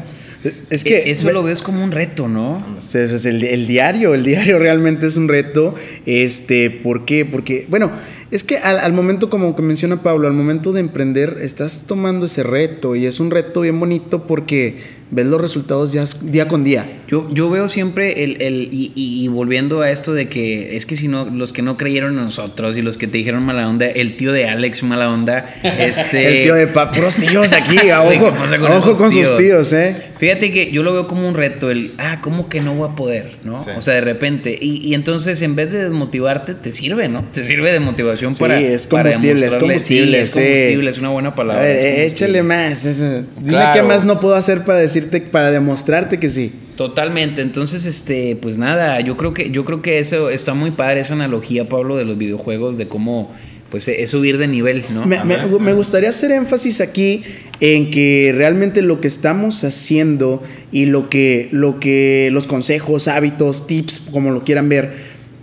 [0.70, 0.98] Es que.
[0.98, 2.62] E- Eso lo ves como un reto, ¿no?
[2.78, 5.74] Sí, es el, el diario, el diario realmente es un reto.
[6.06, 7.24] Este, ¿por qué?
[7.24, 7.90] Porque, bueno,
[8.30, 12.26] es que al, al momento, como que menciona Pablo, al momento de emprender, estás tomando
[12.26, 16.64] ese reto y es un reto bien bonito porque ves los resultados día, día con
[16.64, 16.84] día.
[17.08, 20.84] Yo, yo veo siempre el, el y, y- y volviendo a esto de que es
[20.84, 23.68] que si no, los que no creyeron en nosotros y los que te dijeron mala
[23.68, 26.38] onda, el tío de Alex mala onda, este...
[26.38, 29.10] el tío de pa, puros tíos aquí, a Güey, ojo, ¿qué pasa con ojo con
[29.10, 29.28] tíos?
[29.28, 29.96] sus tíos, ¿eh?
[30.18, 32.96] Fíjate que yo lo veo como un reto, el, ah, ¿cómo que no voy a
[32.96, 33.36] poder?
[33.44, 33.62] ¿no?
[33.64, 33.70] Sí.
[33.76, 37.24] O sea, de repente, y, y entonces en vez de desmotivarte, te sirve, ¿no?
[37.32, 38.60] Te sirve de motivación Sí, para...
[38.60, 40.38] es para combustible, es demostrarle- combustible, Sí, es sí.
[40.40, 41.62] combustible, es una buena palabra.
[41.62, 42.84] A ver, es eh, échale más.
[42.84, 43.72] Dime Claro.
[43.72, 46.52] qué más no puedo hacer para decirte, para demostrarte que sí.
[46.76, 47.42] Totalmente.
[47.42, 51.14] Entonces, este, pues nada, yo creo que, yo creo que eso está muy padre, esa
[51.14, 53.34] analogía, Pablo, de los videojuegos, de cómo
[53.70, 55.04] pues es subir de nivel, ¿no?
[55.04, 57.22] Me, me gustaría hacer énfasis aquí
[57.60, 63.66] en que realmente lo que estamos haciendo y lo que, lo que los consejos, hábitos,
[63.66, 64.94] tips, como lo quieran ver,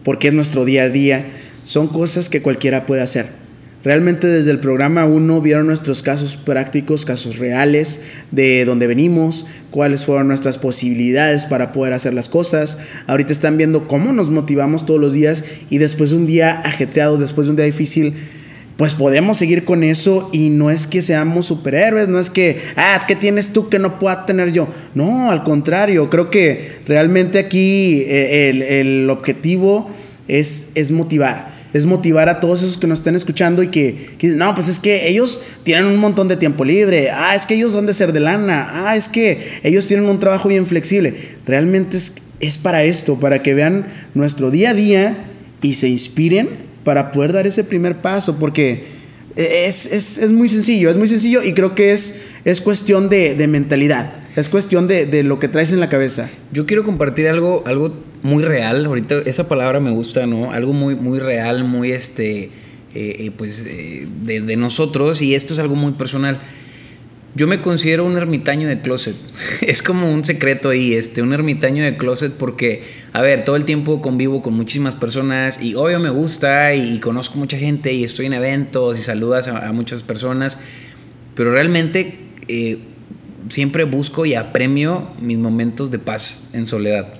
[0.04, 1.28] porque es nuestro día a día,
[1.66, 3.45] son cosas que cualquiera puede hacer.
[3.86, 10.06] Realmente desde el programa 1 vieron nuestros casos prácticos, casos reales de dónde venimos, cuáles
[10.06, 12.80] fueron nuestras posibilidades para poder hacer las cosas.
[13.06, 17.20] Ahorita están viendo cómo nos motivamos todos los días y después de un día ajetreado,
[17.20, 18.16] después de un día difícil,
[18.76, 23.06] pues podemos seguir con eso y no es que seamos superhéroes, no es que, ah,
[23.08, 24.68] ¿qué tienes tú que no pueda tener yo?
[24.96, 29.92] No, al contrario, creo que realmente aquí eh, el, el, objetivo
[30.28, 31.55] es, es motivar.
[31.76, 35.10] Es motivar a todos esos que nos estén escuchando y que, no, pues es que
[35.10, 37.12] ellos tienen un montón de tiempo libre.
[37.12, 38.70] Ah, es que ellos han de ser de lana.
[38.72, 41.14] Ah, es que ellos tienen un trabajo bien flexible.
[41.46, 45.18] Realmente es, es para esto, para que vean nuestro día a día
[45.62, 46.48] y se inspiren
[46.86, 48.95] para poder dar ese primer paso, porque
[49.36, 53.36] es, es, es muy sencillo, es muy sencillo y creo que es, es cuestión de,
[53.36, 56.30] de mentalidad, es cuestión de, de, lo que traes en la cabeza.
[56.52, 57.94] Yo quiero compartir algo, algo
[58.24, 60.52] muy real, ahorita esa palabra me gusta, ¿no?
[60.52, 62.50] Algo muy, muy real, muy este,
[62.94, 66.40] eh, pues eh, de, de nosotros y esto es algo muy personal.
[67.36, 69.16] Yo me considero un ermitaño de closet.
[69.62, 73.66] es como un secreto ahí, este, un ermitaño de closet porque, a ver, todo el
[73.66, 78.28] tiempo convivo con muchísimas personas y obvio me gusta y, conozco mucha gente y estoy
[78.28, 80.60] en eventos y saludas a, a muchas personas,
[81.36, 82.80] pero realmente eh,
[83.50, 87.14] siempre busco y apremio mis momentos de paz en soledad.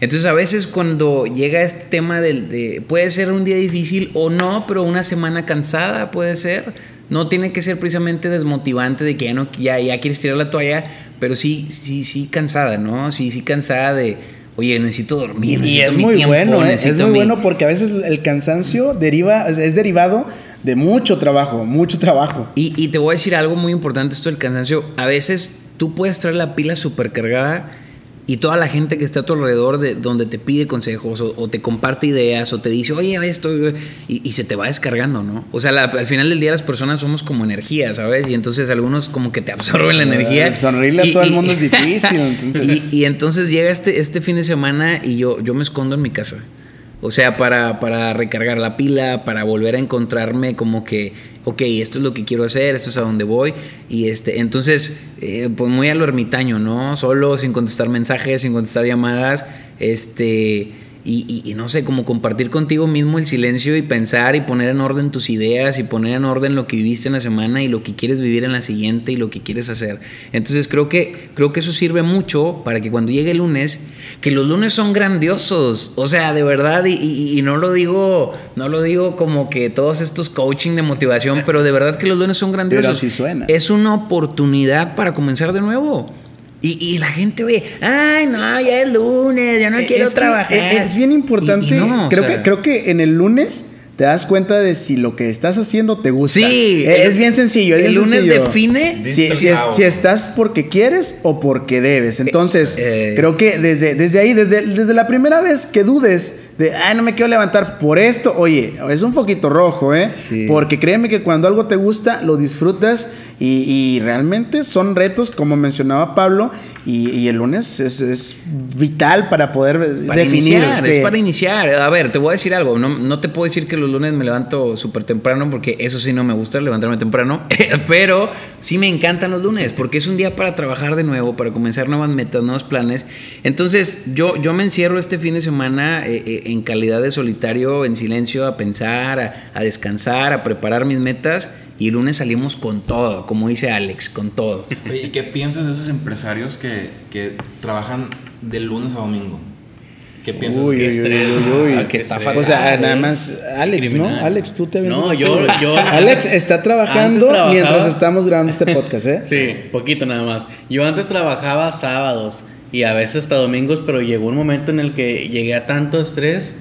[0.00, 4.30] Entonces a veces cuando llega este tema del, de, puede ser un día difícil o
[4.30, 6.72] no, pero una semana cansada puede ser
[7.10, 10.50] no tiene que ser precisamente desmotivante de que ya no ya, ya quieres tirar la
[10.50, 10.84] toalla,
[11.18, 13.12] pero sí, sí, sí cansada, ¿no?
[13.12, 14.16] Sí, sí cansada de,
[14.56, 15.62] oye, necesito dormir.
[15.64, 16.74] Y, es mi muy tiempo, bueno, ¿eh?
[16.74, 20.26] es muy mi- bueno porque a veces el cansancio deriva, es, es derivado
[20.62, 22.48] de mucho trabajo, mucho trabajo.
[22.54, 24.84] Y, y te voy a decir algo muy importante, esto del cansancio.
[24.96, 27.70] A veces tú puedes traer la pila súper cargada
[28.32, 31.34] y toda la gente que está a tu alrededor, de, donde te pide consejos o,
[31.36, 33.74] o te comparte ideas o te dice, oye, esto, y,
[34.22, 35.44] y se te va descargando, ¿no?
[35.50, 38.28] O sea, la- al final del día las personas somos como energía, ¿sabes?
[38.28, 40.46] Y entonces algunos como que te absorben la energía.
[40.46, 42.20] Eh, Sonreírle a Y- todo el mundo es difícil.
[42.20, 46.02] Entonces, y entonces llega este, este fin de semana y yo, yo me escondo en
[46.02, 46.36] mi casa.
[47.02, 51.98] O sea, para, para recargar la pila, para volver a encontrarme como que, ok, esto
[51.98, 53.54] es lo que quiero hacer, esto es a donde voy.
[53.88, 56.96] Y este, entonces, eh, pues muy a lo ermitaño, ¿no?
[56.96, 59.46] Solo, sin contestar mensajes, sin contestar llamadas.
[59.78, 60.72] Este.
[61.04, 64.68] Y, y- y no sé, como compartir contigo mismo el silencio y pensar y poner
[64.68, 67.68] en orden tus ideas y poner en orden lo que viviste en la semana y
[67.68, 69.98] lo que quieres vivir en la siguiente y lo que quieres hacer.
[70.32, 73.80] Entonces creo que, creo que eso sirve mucho para que cuando llegue el lunes,
[74.20, 78.82] que los lunes son grandiosos, o sea, de verdad, y, no lo digo, no lo
[78.82, 82.52] digo como que todos estos coaching de motivación, pero de verdad que los lunes son
[82.52, 82.82] grandiosos.
[82.84, 83.46] Pero así suena.
[83.48, 86.12] Es una oportunidad para comenzar de nuevo.
[86.62, 90.10] Y, y la gente ve, ay, no, ya es lunes, ya no quiero Eh, es
[90.10, 90.52] que trabajar.
[90.74, 91.66] Es, es bien importante.
[91.66, 93.64] Y- y no, o creo, sea, que, creo que en el lunes
[93.96, 96.40] te das cuenta de si lo que estás haciendo te gusta.
[96.40, 97.76] Sí, Eh, es bien sencillo.
[97.76, 98.44] es el bien lunes sencillo.
[98.44, 99.76] define si, si, es- Disfrazado.
[99.76, 102.20] si estás porque quieres o porque debes.
[102.20, 103.12] Entonces, eh.
[103.16, 107.02] creo que desde, desde ahí, desde, desde la primera vez que dudes de, ay, no
[107.02, 110.10] me quiero levantar por esto, oye, es un poquito rojo, ¿eh?
[110.10, 110.44] Sí.
[110.46, 115.56] Porque créeme que cuando algo te gusta, lo disfrutas y, y realmente son retos, como
[115.56, 116.50] mencionaba Pablo,
[116.84, 118.36] y, y el lunes es, es
[118.76, 120.58] vital para poder Para definir.
[120.58, 120.90] iniciar, sí.
[120.90, 121.68] es para iniciar.
[121.70, 122.78] A ver, te voy a decir algo.
[122.78, 126.12] No, no te puedo decir que los lunes me levanto súper temprano porque eso sí
[126.12, 127.42] no me gusta, levantarme temprano.
[127.88, 131.50] Pero sí me encantan los lunes porque es un día para trabajar de nuevo, para
[131.52, 133.06] comenzar nuevas metas, nuevos planes.
[133.44, 137.84] Entonces yo, yo me encierro este fin de semana eh, eh, en calidad de solitario,
[137.84, 141.50] en silencio, a pensar, a, a descansar, a preparar mis metas.
[141.78, 144.66] Y el lunes salimos con todo, como dice Alex, con todo.
[144.88, 148.08] Oye, ¿y qué piensas de esos empresarios que, que trabajan
[148.42, 149.40] de lunes a domingo?
[150.24, 150.62] ¿Qué piensas?
[150.62, 151.74] Uy, Qué uy, uy, uy, uy.
[151.78, 152.36] Ah, que está estrés.
[152.36, 153.00] O sea, fatal, nada ¿eh?
[153.00, 154.06] más Alex, ¿no?
[154.06, 159.22] Alex, tú te No, yo- yo- Alex está trabajando mientras estamos grabando este podcast, ¿eh?
[159.24, 160.46] Sí, poquito nada más.
[160.68, 164.94] Yo antes trabajaba sábados y a veces hasta domingos, pero llegó un momento en el
[164.94, 166.54] que llegué a tanto estrés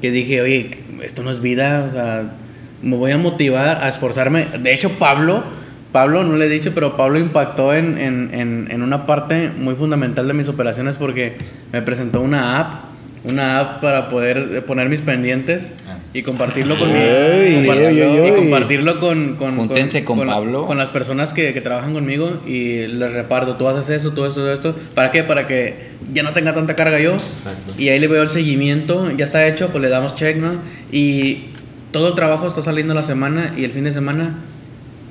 [0.00, 2.34] que dije, oye, esto no es vida, o sea,
[2.82, 4.46] me voy a motivar a esforzarme.
[4.62, 5.44] De hecho, Pablo,
[5.92, 9.74] Pablo, no le he dicho, pero Pablo impactó en, en, en, en una parte muy
[9.74, 11.36] fundamental de mis operaciones porque
[11.72, 12.93] me presentó una app,
[13.24, 15.72] una app para poder poner mis pendientes
[16.12, 16.98] y compartirlo con mi...
[16.98, 20.66] Compartirlo- y compartirlo con, con, Júntense con Pablo.
[20.66, 24.52] con las personas que, que trabajan conmigo y les reparto, tú haces eso, tú esto,
[24.52, 24.76] esto.
[24.94, 25.24] ¿Para qué?
[25.24, 27.12] Para que ya no tenga tanta carga yo.
[27.12, 27.72] Exacto.
[27.78, 30.58] Y ahí le veo el seguimiento, ya está hecho, pues le damos check, ¿no?
[30.92, 31.46] Y
[31.92, 34.34] todo el trabajo está saliendo la semana y el fin de semana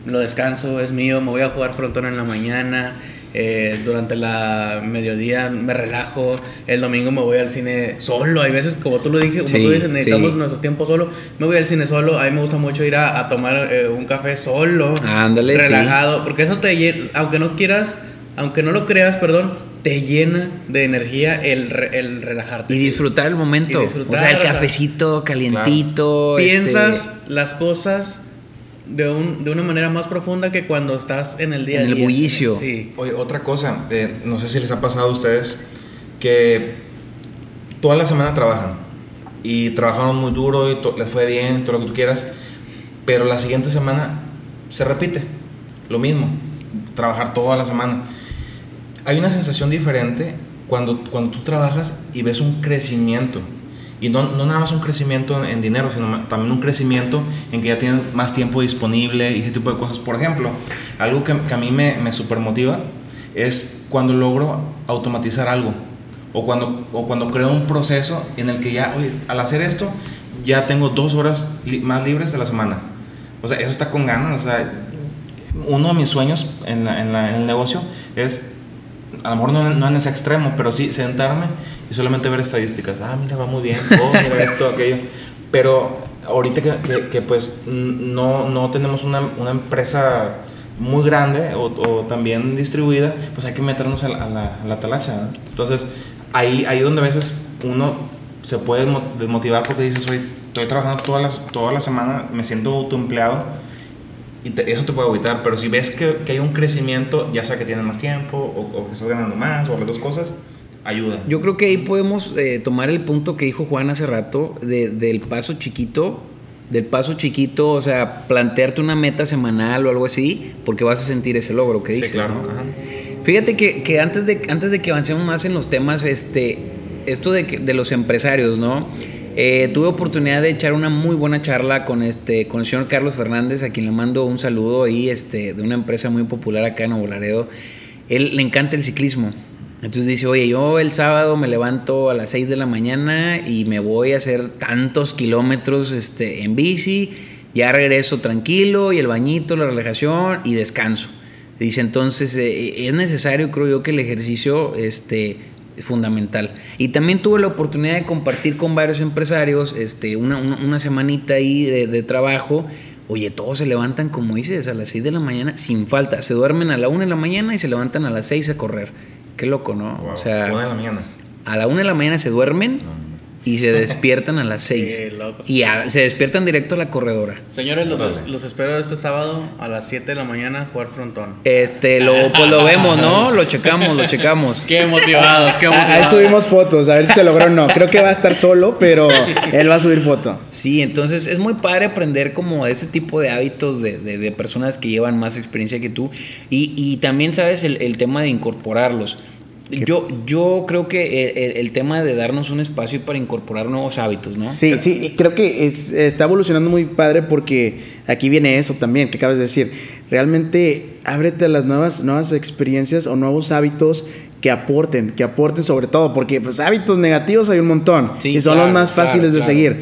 [0.06, 2.94] lo descanso, es mío, me voy a jugar frontón en la mañana.
[3.34, 8.78] Eh, durante la mediodía me relajo, el domingo me voy al cine solo, hay veces
[8.82, 10.38] como tú lo dije, como Sí, tú dices, necesitamos sí.
[10.38, 11.10] nuestro tiempo solo,
[11.40, 13.88] me voy al cine solo, a mí me gusta mucho ir a, a tomar eh,
[13.88, 15.60] un café solo, Ándale, sí.
[15.60, 17.98] relajado, porque eso te llena, aunque no quieras,
[18.38, 19.54] aunque no lo creas, perdón,
[19.84, 22.74] te llena de energía el, re- el relajarte.
[22.74, 23.82] Y disfrutar el momento.
[23.82, 26.36] Disfrutar, o sea, el cafecito calientito.
[26.38, 28.20] Piensas este, las cosas
[28.86, 31.90] de, un, de una manera más profunda que cuando estás en el día a En
[31.90, 32.04] el día.
[32.06, 32.56] bullicio.
[32.56, 32.94] Sí.
[32.98, 35.58] Oye, otra cosa, eh, no sé si les ha pasado a ustedes
[36.20, 36.76] que
[37.82, 38.74] toda la semana trabajan
[39.44, 42.28] y trabajaron muy duro y les fue bien, todo lo que tú quieras,
[43.06, 44.22] pero la siguiente semana
[44.70, 45.24] se repite
[45.90, 46.30] lo mismo,
[46.96, 48.04] trabajar toda la semana.
[49.06, 50.34] Hay una sensación diferente
[50.68, 53.42] cuando, cuando tú trabajas y ves un crecimiento.
[54.04, 57.24] Y no, no nada más un crecimiento en, dinero, sino también un crecimiento
[57.54, 59.98] en que ya tienes más tiempo disponible y ese tipo de cosas.
[59.98, 60.50] Por ejemplo,
[61.00, 62.80] algo que, que a mí me, me super motiva
[63.34, 65.74] es cuando logro automatizar algo.
[66.34, 69.90] O cuando, o cuando creo un proceso en el que ya, oye, al hacer esto,
[70.44, 72.80] ya tengo dos horas li- más libres a la semana.
[73.42, 74.42] O sea, eso está con ganas.
[74.42, 74.86] O sea,
[75.68, 77.80] uno de mis sueños en, la- en la- en el negocio
[78.16, 78.53] es,
[79.24, 81.48] a lo mejor no, no en ese extremo, pero sí sentarme
[81.90, 83.02] y solamente ver estadísticas.
[83.02, 83.78] Ah, mira, va muy bien.
[84.02, 84.98] Oh, mira esto, aquello.
[85.52, 85.98] Pero
[86.28, 90.36] ahorita que, que- que, pues no, no tenemos una, una empresa
[90.80, 94.66] muy grande o, o también distribuida, pues hay que meternos a la, a la, a
[94.66, 95.16] la talacha.
[95.16, 95.30] ¿no?
[95.50, 95.86] Entonces,
[96.34, 97.96] ahí, ahí donde a veces uno
[98.42, 102.44] se puede desmo- desmotivar porque dices, oye, estoy trabajando toda la, toda la semana, me
[102.44, 103.44] siento autoempleado
[104.44, 107.44] y te- eso te puede agüitar, pero si ves que, que hay un crecimiento, ya
[107.46, 110.34] sea que tienes más tiempo o, o que estás ganando más o las dos cosas,
[110.84, 111.24] ayuda.
[111.28, 114.90] Yo creo que ahí podemos eh, tomar el punto que dijo Juan hace rato de-
[114.90, 116.22] del paso chiquito.
[116.70, 121.06] Del paso chiquito, o sea, plantearte una meta semanal o algo así, porque vas a
[121.06, 122.14] sentir ese logro que sí, dices.
[122.14, 122.34] claro.
[122.42, 122.50] ¿no?
[122.50, 122.64] ajá.
[123.24, 126.58] Fíjate que, que antes, de, antes de que avancemos más en los temas, este,
[127.06, 128.88] esto de, que- de los empresarios, ¿no?
[129.36, 133.16] Eh, tuve oportunidad de echar una muy buena charla con, este, con el señor Carlos
[133.16, 136.84] Fernández, a quien le mando un saludo ahí, este, de una empresa muy popular acá
[136.84, 137.48] en Nuevo Laredo.
[138.10, 139.32] Él le encanta el ciclismo.
[139.82, 143.66] Entonces dice, oye, yo el sábado me levanto a las 6 de la mañana y
[143.66, 147.12] me voy a hacer tantos kilómetros este, en bici,
[147.56, 151.10] ya regreso tranquilo y el bañito, la relajación y descanso.
[151.60, 155.38] Dice, entonces eh, es necesario, creo yo, que el ejercicio este,
[155.78, 156.52] es fundamental.
[156.78, 161.36] Y también tuve la oportunidad de compartir con varios empresarios este, una, una, una semanita
[161.36, 162.66] ahí de, de trabajo.
[163.08, 166.22] Oye, todos se levantan, como dices, a las 6 de la mañana sin falta.
[166.22, 168.58] Se duermen a la 1 de la mañana y se levantan a las 6 a
[168.58, 168.92] correr.
[169.36, 169.98] Qué loco, ¿no?
[169.98, 171.02] Wow, O sea, una de la mañana.
[171.46, 172.82] a la 1 de la mañana se duermen
[173.46, 174.96] y se despiertan a las 6.
[174.96, 175.50] Qué locos.
[175.50, 177.36] Y a- se despiertan directo a la corredora.
[177.56, 181.36] Señores, los, los espero este sábado a las 7 de la mañana a jugar frontón.
[181.44, 183.32] Este, lo, pues lo vemos, ¿no?
[183.32, 184.64] Lo checamos, lo checamos.
[184.68, 185.96] Qué motivados, qué Ah, motivados.
[185.98, 187.68] Ahí subimos fotos, a ver si se logró o no.
[187.68, 189.08] Creo que va a estar solo, pero
[189.54, 190.40] él va a subir foto.
[190.50, 194.78] Sí, entonces es muy padre aprender como ese tipo de hábitos de, de- de personas
[194.78, 196.10] que llevan más experiencia que tú
[196.50, 199.18] y, y también sabes el, el tema de incorporarlos.
[199.72, 204.54] Yo, yo creo que el, tema de darnos un espacio para incorporar nuevos hábitos, ¿no?
[204.54, 209.18] Sí, sí, creo que es- está evolucionando muy padre porque aquí viene eso también que
[209.18, 209.72] acabas de decir.
[210.12, 214.06] Realmente ábrete a las nuevas, nuevas experiencias o nuevos hábitos
[214.42, 218.42] que aporten, que aporten sobre todo, porque pues hábitos negativos hay un montón Sí, y
[218.42, 219.54] son claro, los más claro, fáciles de claro.
[219.54, 219.78] seguir.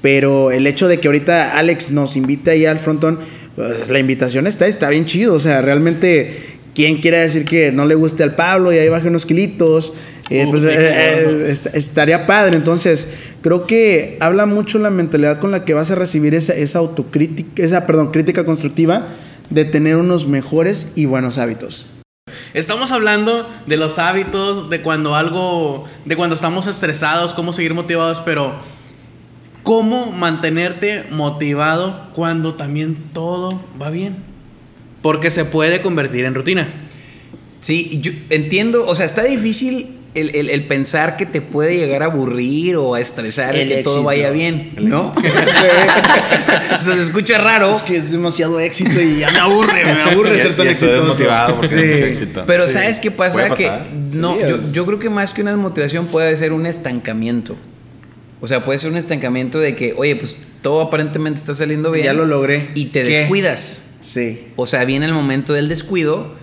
[0.00, 3.18] Pero el hecho de que ahorita Alex nos invite ahí al frontón,
[3.54, 5.34] pues la invitación está, está bien chido.
[5.34, 9.08] O sea, realmente, ¿quién quiere decir que no le guste al Pablo y ahí baje
[9.08, 9.94] unos kilitos?
[10.28, 12.56] Eh, pues eh, eh, est- estaría padre.
[12.56, 13.08] Entonces,
[13.42, 17.62] creo que habla mucho la mentalidad con la que vas a recibir esa, esa autocrítica,
[17.62, 19.08] esa, perdón, crítica constructiva
[19.50, 21.88] de tener unos mejores y buenos hábitos.
[22.54, 28.20] Estamos hablando de los hábitos, de cuando algo, de cuando estamos estresados, cómo seguir motivados,
[28.24, 28.52] pero
[29.62, 34.16] cómo mantenerte motivado cuando también todo va bien.
[35.06, 36.68] Porque se puede convertir en rutina.
[37.60, 42.02] Sí, yo entiendo, o sea, está difícil el, el- el pensar que te puede llegar
[42.02, 45.14] a aburrir o a estresar el, El que todo vaya bien, ¿no?
[46.78, 47.72] o sea, se escucha raro.
[47.72, 50.96] Es que es demasiado éxito y ya me aburre, me aburre ser tan exitoso.
[51.02, 52.28] desmotivado porque Sí.
[52.34, 52.44] no.
[52.46, 52.72] Pero Sí.
[52.74, 53.50] ¿sabes qué pasa?
[53.54, 53.70] Que
[54.14, 57.54] no, Sí, yo, creo que más que una desmotivación puede ser un estancamiento.
[58.40, 62.06] O sea, puede ser un estancamiento de que, oye, pues todo aparentemente está saliendo bien.
[62.06, 62.70] Ya lo logré.
[62.74, 63.20] Y te ¿Qué?
[63.20, 63.84] descuidas.
[64.06, 64.52] Sí.
[64.54, 66.34] O sea, viene el momento del descuido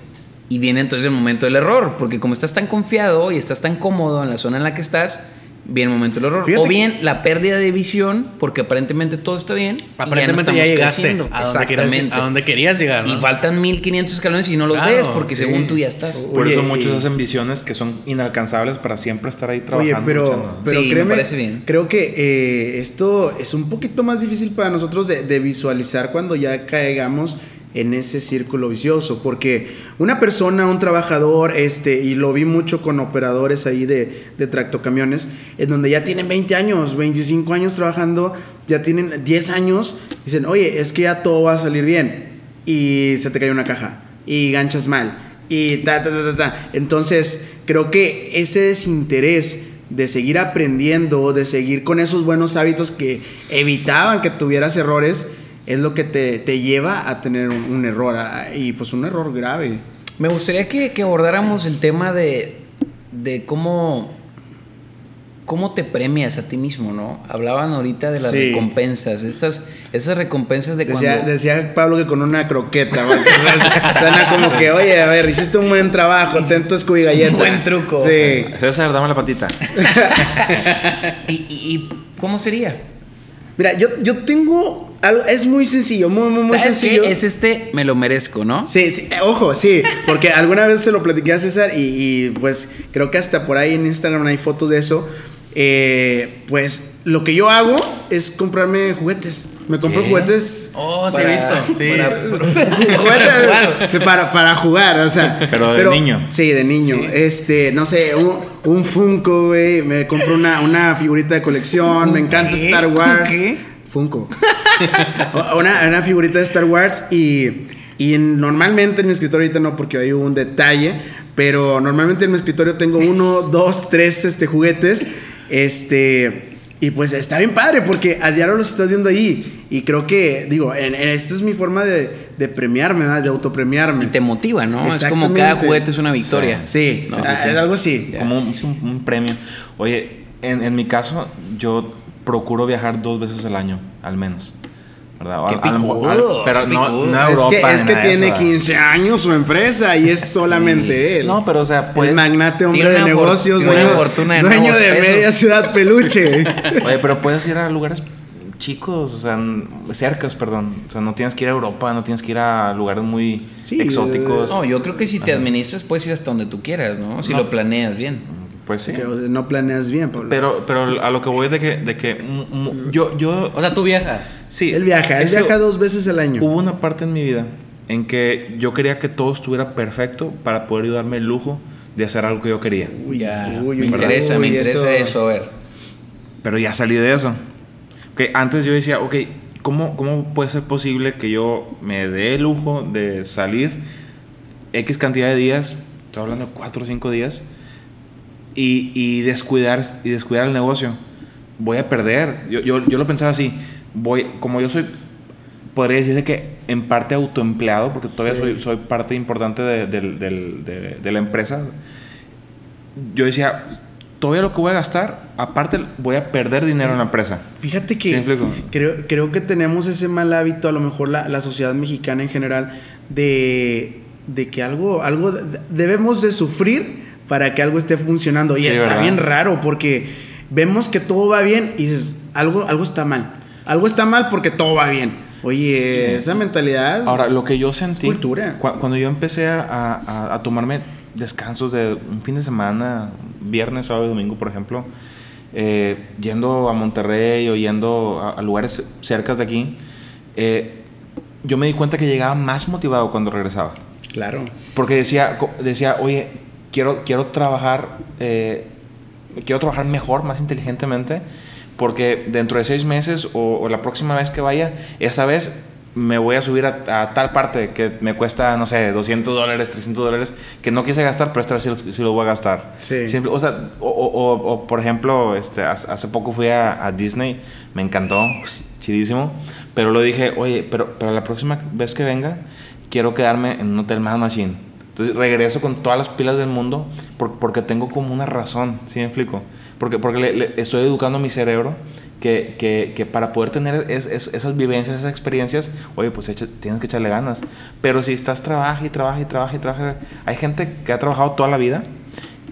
[0.50, 1.96] y viene entonces el momento del error.
[1.98, 4.82] Porque como estás tan confiado y estás tan cómodo en la zona en la que
[4.82, 5.22] estás,
[5.66, 6.46] viene el momento del error.
[6.46, 9.78] Fíjate o bien la pérdida de visión, porque aparentemente todo está bien.
[9.98, 11.30] Aparentemente y ya, ya, no estamos llegaste creciendo.
[11.32, 12.16] a donde, querías, Exactamente.
[12.16, 13.08] a donde querías llegar.
[13.08, 13.14] ¿no?
[13.14, 15.44] Y faltan 1500 escalones y no los Claro, ves porque sí.
[15.46, 16.18] según tú ya estás.
[16.18, 19.66] Por Oye, eso muchos y- hacen visiones que son inalcanzables para siempre estar ahí Oye,
[19.68, 20.02] trabajando.
[20.06, 20.62] pero, luchando.
[20.66, 21.64] pero Sí, me créeme, parece bien.
[21.66, 26.36] creo que eh, esto es un poquito más difícil para nosotros de, de visualizar cuando
[26.36, 27.38] ya caigamos
[27.74, 29.68] en ese círculo vicioso, porque
[29.98, 35.30] una persona, un trabajador, este, y lo vi mucho con operadores ahí de, de tractocamiones,
[35.58, 38.34] en donde ya tienen 20 años, 25 años trabajando,
[38.68, 39.96] ya tienen 10 años,
[40.26, 43.64] dicen, oye, es que ya todo va a salir bien, y se te cae una
[43.64, 46.70] caja, y ganchas mal, y ta, ta, ta, ta, ta.
[46.74, 53.22] Entonces, creo que ese desinterés de seguir aprendiendo, de seguir con esos buenos hábitos que
[53.50, 55.28] evitaban que tuvieras errores,
[55.66, 59.06] es lo que te, te lleva a tener un, un error, a- y pues un
[59.06, 59.80] error grave.
[60.20, 62.58] Me gustaría que, que abordáramos el tema de,
[63.12, 64.12] de cómo,
[65.46, 67.24] cómo te premias a ti mismo, ¿no?
[67.30, 68.50] Hablaban ahorita de las Sí.
[68.52, 71.32] recompensas, estas, esas recompensas de Decía, cuando...
[71.32, 73.20] decía Pablo que con una croqueta, güey.
[74.00, 77.36] suena como que, oye, a ver, hiciste un buen trabajo, ten tu galleta.
[77.38, 78.04] Buen truco.
[78.04, 78.46] Sí.
[78.60, 79.48] César, dame la patita.
[81.28, 81.90] ¿Y, y- y
[82.20, 82.76] cómo sería?
[83.58, 87.04] Mira, yo, yo tengo algo, es muy sencillo, muy, muy, muy ¿Sabes sencillo.
[87.04, 87.12] qué?
[87.12, 88.66] Es este, me lo merezco, ¿no?
[88.68, 92.70] Sí, sí, ojo, sí, porque alguna vez se lo platiqué a César y, y, pues
[92.92, 95.08] creo que hasta por ahí en Instagram hay fotos de eso.
[95.56, 97.76] Eh, pues lo que yo hago
[98.10, 99.46] es comprarme juguetes.
[99.68, 100.10] Me compro ¿Qué?
[100.10, 100.72] juguetes.
[100.76, 101.56] Oh, sí, Para- he visto.
[101.78, 101.92] Sí.
[101.98, 105.40] para- juguetes para, para jugar, o sea.
[105.52, 106.26] Pero de niño.
[106.30, 106.98] Sí, de niño.
[107.14, 109.82] Este, no sé, un, un Funko, güey.
[109.84, 112.12] Me compro una, una figurita de colección.
[112.12, 112.66] Me encanta ¿Qué?
[112.66, 113.30] Star Wars.
[113.30, 113.58] ¿Qué?
[113.90, 114.28] Funko.
[115.58, 119.76] una, una figurita de Star Wars y, y en- normalmente en mi escritorio ahorita no
[119.76, 120.96] porque hay un detalle,
[121.36, 125.06] pero normalmente en mi escritorio tengo uno, dos, tres este, juguetes.
[125.50, 129.66] Este, y pues está bien padre porque a diario los estás viendo ahí.
[129.70, 133.24] Y creo que, digo, en, en- esto es mi forma de, de premiarme, ¿verdad?
[133.24, 134.04] de autopremiarme.
[134.06, 134.86] Y te motiva, ¿no?
[134.94, 136.62] Es como cada juguete es una victoria.
[136.66, 137.50] Sí, No, sí, sí, sí.
[137.50, 138.14] es algo así.
[138.20, 139.34] Como un, sí, un- un premio.
[139.78, 141.28] Oye, en, en mi caso,
[141.58, 141.92] yo
[142.26, 144.54] procuro viajar dos veces al año, al menos.
[145.24, 145.44] ¿Verdad?
[145.50, 148.28] Qué picudo, a- pero qué no, no es Europa, que, es que nada de tiene
[148.28, 151.28] eso, 15 años su empresa y es solamente él.
[151.28, 152.10] No, pero o sea, pues.
[152.10, 155.08] el magnate hombre de negocios, tiene una dueño, fortuna de dueño de pesos.
[155.08, 156.44] media ciudad peluche.
[156.86, 158.04] Oye, pero puedes ir a lugares
[158.60, 159.38] chicos, o sea,
[159.92, 160.76] cercas, perdón.
[160.88, 163.46] O sea, no tienes que ir a Europa, no tienes que ir a lugares muy
[163.66, 164.50] Sí, exóticos.
[164.52, 167.22] No, yo creo que si te administras puedes ir hasta donde tú quieras, ¿no?
[167.24, 167.40] Si No.
[167.40, 168.22] lo planeas bien.
[168.66, 168.94] Pues sí.
[168.94, 170.30] Que, o sea, no planeas bien, Pablo.
[170.30, 172.24] Pero, pero a lo que voy es de que, de que
[172.92, 174.34] yo, yo, O sea, tú viajas.
[174.50, 174.72] sí.
[174.74, 176.42] él viaja, él viaja dos veces al año.
[176.44, 177.46] Hubo una parte en mi vida
[177.90, 181.60] en que yo quería que todo estuviera perfecto para poder darme el lujo
[181.96, 182.90] de hacer algo que yo quería.
[183.06, 185.28] Uy, ya, uy, me uy, interesa, me interesa eso.
[185.28, 185.50] a ver.
[186.42, 187.34] Pero ya salí de eso.
[188.16, 189.16] Que antes yo decía, ok,
[189.62, 193.72] ¿cómo, ¿cómo puede ser posible que yo me dé el lujo de salir
[194.74, 197.44] X cantidad de días, estoy hablando de 4 o 5 días,
[198.56, 200.96] y, y descuidar, y descuidar el negocio?
[201.60, 202.48] Voy a perder.
[202.50, 203.54] Yo, yo, yo lo pensaba así,
[203.94, 204.86] voy, como yo soy,
[205.74, 208.42] podría decirse que en parte autoempleado, porque todavía Sí.
[208.42, 211.66] soy, soy parte importante de, del- de- de la empresa,
[213.16, 213.66] yo decía,
[214.20, 217.42] todavía lo que voy a gastar, aparte voy a perder dinero en la empresa.
[217.60, 218.48] Fíjate ¿Sí que explico?
[218.72, 222.30] creo, creo que tenemos ese mal hábito, a lo mejor la, la sociedad mexicana en
[222.30, 222.80] general,
[223.10, 228.58] de, de que algo, algo de- debemos de sufrir para que algo esté funcionando.
[228.58, 229.02] Y está ¿verdad?
[229.02, 230.08] bien raro porque
[230.50, 233.34] vemos que todo va bien y dices, algo, algo está mal.
[233.66, 235.12] Algo está mal porque todo va bien.
[235.44, 235.58] Oye,
[236.08, 236.14] Sí.
[236.16, 237.04] esa mentalidad...
[237.08, 238.58] Ahora, lo que yo sentí cultura.
[238.62, 240.80] cua- cuando yo empecé a, a- a tomarme
[241.16, 243.12] descansos de un fin de semana,
[243.42, 244.86] viernes, sábado y domingo, por ejemplo,
[245.54, 249.78] eh, yendo a Monterrey o yendo a, a lugares cerca de aquí,
[250.36, 250.82] eh,
[251.44, 253.74] yo me di cuenta que llegaba más motivado cuando regresaba.
[254.12, 254.44] Claro.
[254.74, 256.30] Porque decía, decía oye,
[256.74, 258.68] quiero, quiero trabajar, eh,
[259.46, 261.22] quiero trabajar mejor, más inteligentemente,
[261.78, 265.54] porque dentro de seis meses o, o la próxima vez que vaya, esa vez
[265.96, 269.70] me voy a subir a, a tal parte que me cuesta, no sé, 200 dólares,
[269.70, 272.30] 300 dólares, que no quise gastar, pero esta vez sí lo, sí lo voy a
[272.30, 272.74] gastar.
[272.80, 273.08] Sí.
[273.08, 276.92] Siempre- o sea, o, o- o- por ejemplo, este, hace, hace poco fui a, a
[276.92, 277.40] Disney,
[277.76, 279.32] me encantó, pues, chidísimo,
[279.76, 282.40] pero lo dije, oye, pero, pero la próxima vez que venga,
[282.90, 284.56] quiero quedarme en un hotel más machine.
[284.94, 286.86] Entonces regreso con todas las pilas del mundo
[287.18, 289.42] por- porque tengo como una razón, ¿sí me explico?
[289.80, 291.76] Porque, porque le, le- estoy educando a mi cerebro
[292.20, 296.48] que, que, que para poder tener es- es- esas vivencias, esas experiencias, oye, pues echa-
[296.60, 297.42] tienes que echarle ganas.
[297.82, 301.32] Pero si estás trabaja y trabaja y trabaja y trabaja, hay gente que ha trabajado
[301.32, 301.84] toda la vida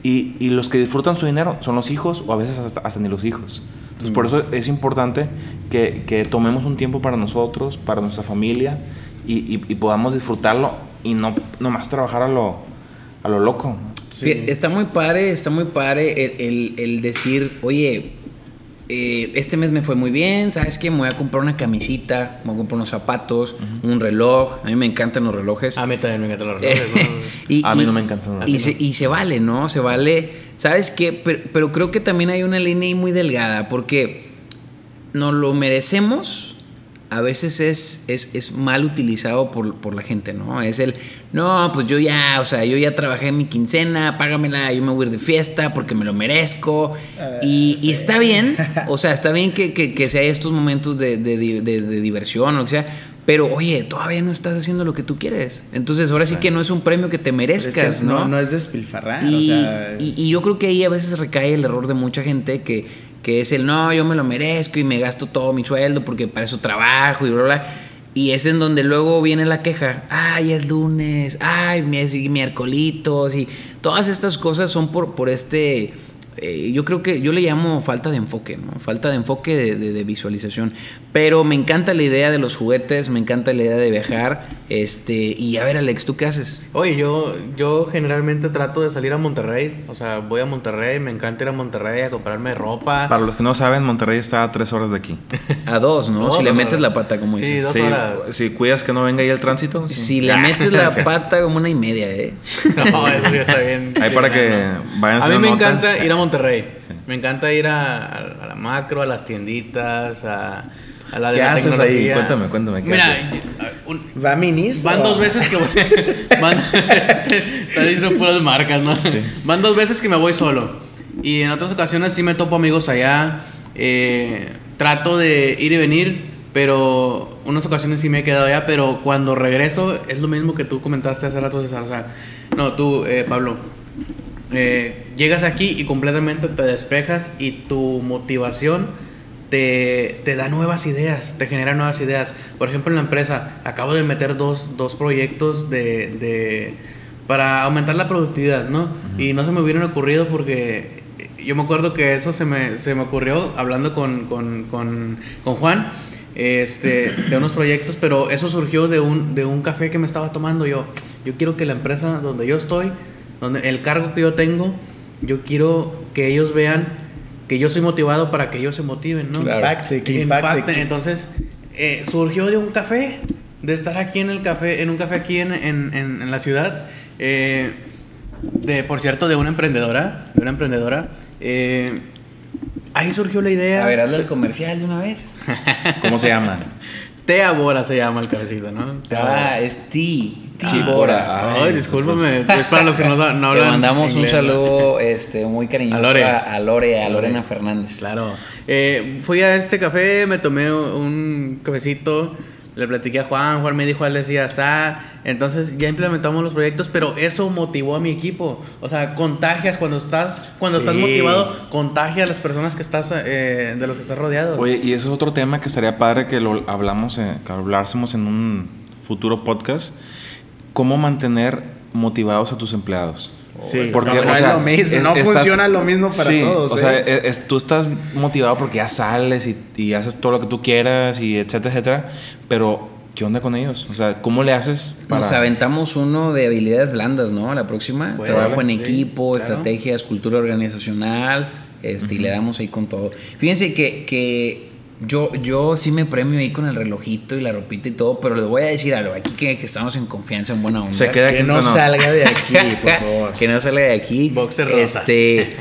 [0.04, 3.00] Y, y los que disfrutan su dinero son los hijos o a veces hasta, hasta
[3.00, 3.62] ni los hijos.
[3.92, 5.30] Entonces, por eso es importante
[5.70, 8.80] que, que tomemos un tiempo para nosotros, para nuestra familia
[9.28, 10.74] y, y- y podamos disfrutarlo
[11.04, 12.58] y no nomás trabajar a lo,
[13.24, 13.78] a lo loco.
[14.22, 18.12] Está muy padre, está muy padre el, el- el decir, oye,
[18.90, 20.92] eh, este mes me fue muy bien, ¿sabes qué?
[20.92, 24.60] Me voy a comprar una camisita, me voy a comprar unos zapatos, un reloj.
[24.66, 25.78] A mí me encantan los relojes.
[25.78, 26.90] A mí también me encantan los relojes.
[26.94, 27.02] ¿no?
[27.48, 28.76] Y- A mí y- no me encantan los Y relojes.
[28.78, 29.70] se, y se vale, ¿no?
[29.70, 30.30] Se vale.
[30.58, 31.14] ¿Sabes qué?
[31.14, 34.26] Pero, pero creo que también hay una línea ahí muy delgada, porque
[35.14, 36.51] nos lo merecemos.
[37.12, 40.62] A veces es, es, es mal utilizado por, por la gente, ¿no?
[40.62, 40.96] Es el,
[41.34, 45.04] no, pues yo ya, o sea, yo ya trabajé mi quincena, págamela, yo me voy
[45.04, 46.94] a ir de fiesta porque me lo merezco.
[47.42, 48.56] y, y está bien,
[48.88, 52.60] o sea, está bien que, que, que sea estos momentos de, de, de- diversión o
[52.60, 52.86] lo que sea,
[53.26, 55.64] pero oye, todavía no estás haciendo lo que tú quieres.
[55.74, 58.28] Entonces, ahora sí que no es un premio que te Es que merezcas, no, ¿no?
[58.30, 59.24] no es despilfarrar.
[59.26, 61.88] Y, o sea, es- y- y yo creo que ahí a veces recae el error
[61.88, 62.88] de mucha gente que,
[63.24, 66.28] que es el no, yo me lo merezco y me gasto todo mi sueldo porque
[66.28, 67.58] para eso trabajo y bla, bla.
[67.58, 67.68] bla".
[68.14, 70.04] Y es en donde luego viene la queja.
[70.10, 71.38] Ay, es lunes.
[71.40, 73.36] Ay, miércolitos.
[73.36, 73.48] Y
[73.80, 75.94] todas estas cosas son por, por este.
[76.42, 78.80] Eh, yo creo que yo le llamo falta de enfoque, ¿no?
[78.80, 80.74] Falta de enfoque de, de- de visualización.
[81.14, 84.46] Pero me encanta la idea de los juguetes, me encanta la idea de viajar.
[84.70, 86.66] Este, y a ver, Alex, ¿tú qué haces?
[86.74, 89.84] Oye, yo, yo generalmente trato de salir a Monterrey.
[89.90, 93.08] O sea, voy a Monterrey, me encanta ir a Monterrey a comprarme ropa.
[93.10, 95.18] Para los que no saben, Monterrey está a tres horas de aquí.
[95.66, 96.22] A dos, ¿no?
[96.22, 96.82] Dos, si le metes horas.
[96.82, 97.64] la pata, como Sí, dices.
[97.66, 98.14] dos Si, horas.
[98.32, 99.88] si cuidas que no venga ahí el tránsito.
[99.90, 100.02] sí.
[100.12, 102.34] Si le metes la pata como una y media, ¿eh?
[102.92, 103.94] No, eso ya está bien.
[104.02, 104.50] Ahí para que
[105.00, 105.70] vayan A mí haciendo me notas.
[105.84, 106.31] encanta ir a Monterrey.
[106.80, 106.94] Sí.
[107.08, 110.70] Me encanta ir a, a- a la macro, a las tienditas, a,
[111.12, 111.88] a la de ¿Qué la haces ahí?
[112.06, 112.14] tecnología.
[112.14, 113.26] Cuéntame, cuéntame, ¿qué Mira, haces?
[113.86, 114.84] un- ¿Va a minis?
[114.84, 115.68] van o- dos veces que voy.
[116.42, 118.94] van, Estás diciendo puras marcas, ¿no?
[119.44, 120.72] Van dos veces que me voy solo.
[121.24, 123.40] Y en otras ocasiones sí me topo amigos allá.
[123.76, 128.66] eh, trato de ir y venir, pero unas ocasiones sí me he quedado allá.
[128.66, 131.84] Pero cuando regreso, es lo mismo que tú comentaste hace rato, César.
[131.84, 132.08] O sea,
[132.58, 133.58] no, tú, eh, Pablo.
[134.54, 138.88] Eh, llegas aquí y completamente te despejas y tu motivación
[139.50, 142.34] te, te da nuevas ideas, te genera nuevas ideas.
[142.58, 146.74] Por ejemplo, en la empresa acabo de meter dos, dos proyectos de, de-
[147.28, 148.90] para aumentar la productividad, ¿no?
[149.18, 151.02] Y no se me hubieran ocurrido porque
[151.44, 155.56] yo me acuerdo que eso se me, se me ocurrió hablando con, con, con, con
[155.56, 155.92] Juan
[156.36, 160.32] este, de unos proyectos, pero eso surgió de un, de un café que me estaba
[160.32, 160.86] tomando yo.
[161.26, 162.92] Yo quiero que la empresa donde yo estoy,
[163.42, 164.74] donde el cargo que yo tengo,
[165.22, 166.88] yo quiero que ellos vean
[167.50, 169.44] que yo soy motivado para que ellos se motiven, ¿no?
[169.44, 170.60] Que impacte, que impacte.
[170.60, 170.82] impacte.
[170.82, 171.28] Entonces,
[171.74, 173.20] eh, surgió de un café,
[173.62, 176.40] de estar aquí en el café, en un café aquí en, en, en- en la
[176.40, 176.86] ciudad.
[177.20, 177.72] eh,
[178.54, 181.10] de, por cierto, de una emprendedora, de una emprendedora.
[181.40, 182.00] eh,
[182.94, 183.84] ahí surgió la idea.
[183.84, 185.32] A ver, hazle el comercial de una vez.
[186.02, 186.60] ¿Cómo se llama?
[187.36, 188.94] Tea Bora se llama el cafecito, ¿no?
[189.08, 189.48] Tea Bora.
[189.54, 190.34] Ah, es T.
[190.58, 190.66] T.
[190.68, 191.54] Ah, Bora.
[191.56, 192.42] Ay, Ay, discúlpame.
[192.42, 193.70] Es para los que no, no Le hablan.
[193.72, 196.24] mandamos un saludo este, muy cariñoso A Lore.
[196.26, 197.14] a, a Lore, a Lore.
[197.30, 198.00] Lorena Fernández.
[198.00, 198.34] Claro.
[198.68, 202.36] Eh, fui a este café, me tomé un cafecito,
[202.76, 206.88] le platiqué a Juan, Juan me dijo, él decía, ah, entonces ya implementamos los proyectos,
[206.88, 208.62] pero eso motivó a mi equipo.
[208.80, 213.76] O sea, contagias cuando estás, cuando estás motivado, contagia a las personas que estás, eh,
[213.78, 214.58] de los que estás rodeado.
[214.58, 218.16] Oye, y eso es otro tema que estaría padre que lo hablamos, eh, que hablásemos
[218.16, 218.70] en un
[219.06, 219.96] futuro podcast.
[220.72, 223.32] ¿Cómo mantener motivados a tus empleados?
[223.68, 226.30] Sí, Porque, no, o es sea, lo mismo, es- no estás- funciona lo mismo para
[226.30, 226.72] Sí, todos.
[226.72, 226.82] O ¿eh?
[226.82, 230.48] sea, es- es- tú estás motivado porque ya sales y, y haces todo lo que
[230.48, 232.12] tú quieras y etcétera, etcétera.
[232.48, 233.88] Pero, ¿qué onda con ellos?
[233.92, 235.22] O sea, ¿cómo le haces para...?
[235.22, 237.54] Nos aventamos uno de habilidades blandas, ¿no?
[237.54, 238.16] La próxima.
[238.18, 239.38] Bueno, Trabajo en sí, equipo, claro.
[239.54, 241.50] estrategias, cultura organizacional.
[241.84, 243.10] Este, Y le damos ahí con todo.
[243.38, 244.70] Fíjense que, que
[245.06, 248.36] yo, yo sí me premio ahí con el relojito y la ropita y todo, pero
[248.36, 249.14] les voy a decir algo.
[249.14, 250.94] Aquí que, que estamos en confianza, en buena onda.
[250.94, 253.34] Se queda que no salga de aquí, por favor.
[253.34, 254.30] que no salga de aquí.
[254.30, 255.10] Boxer rosas.
[255.10, 255.56] Este,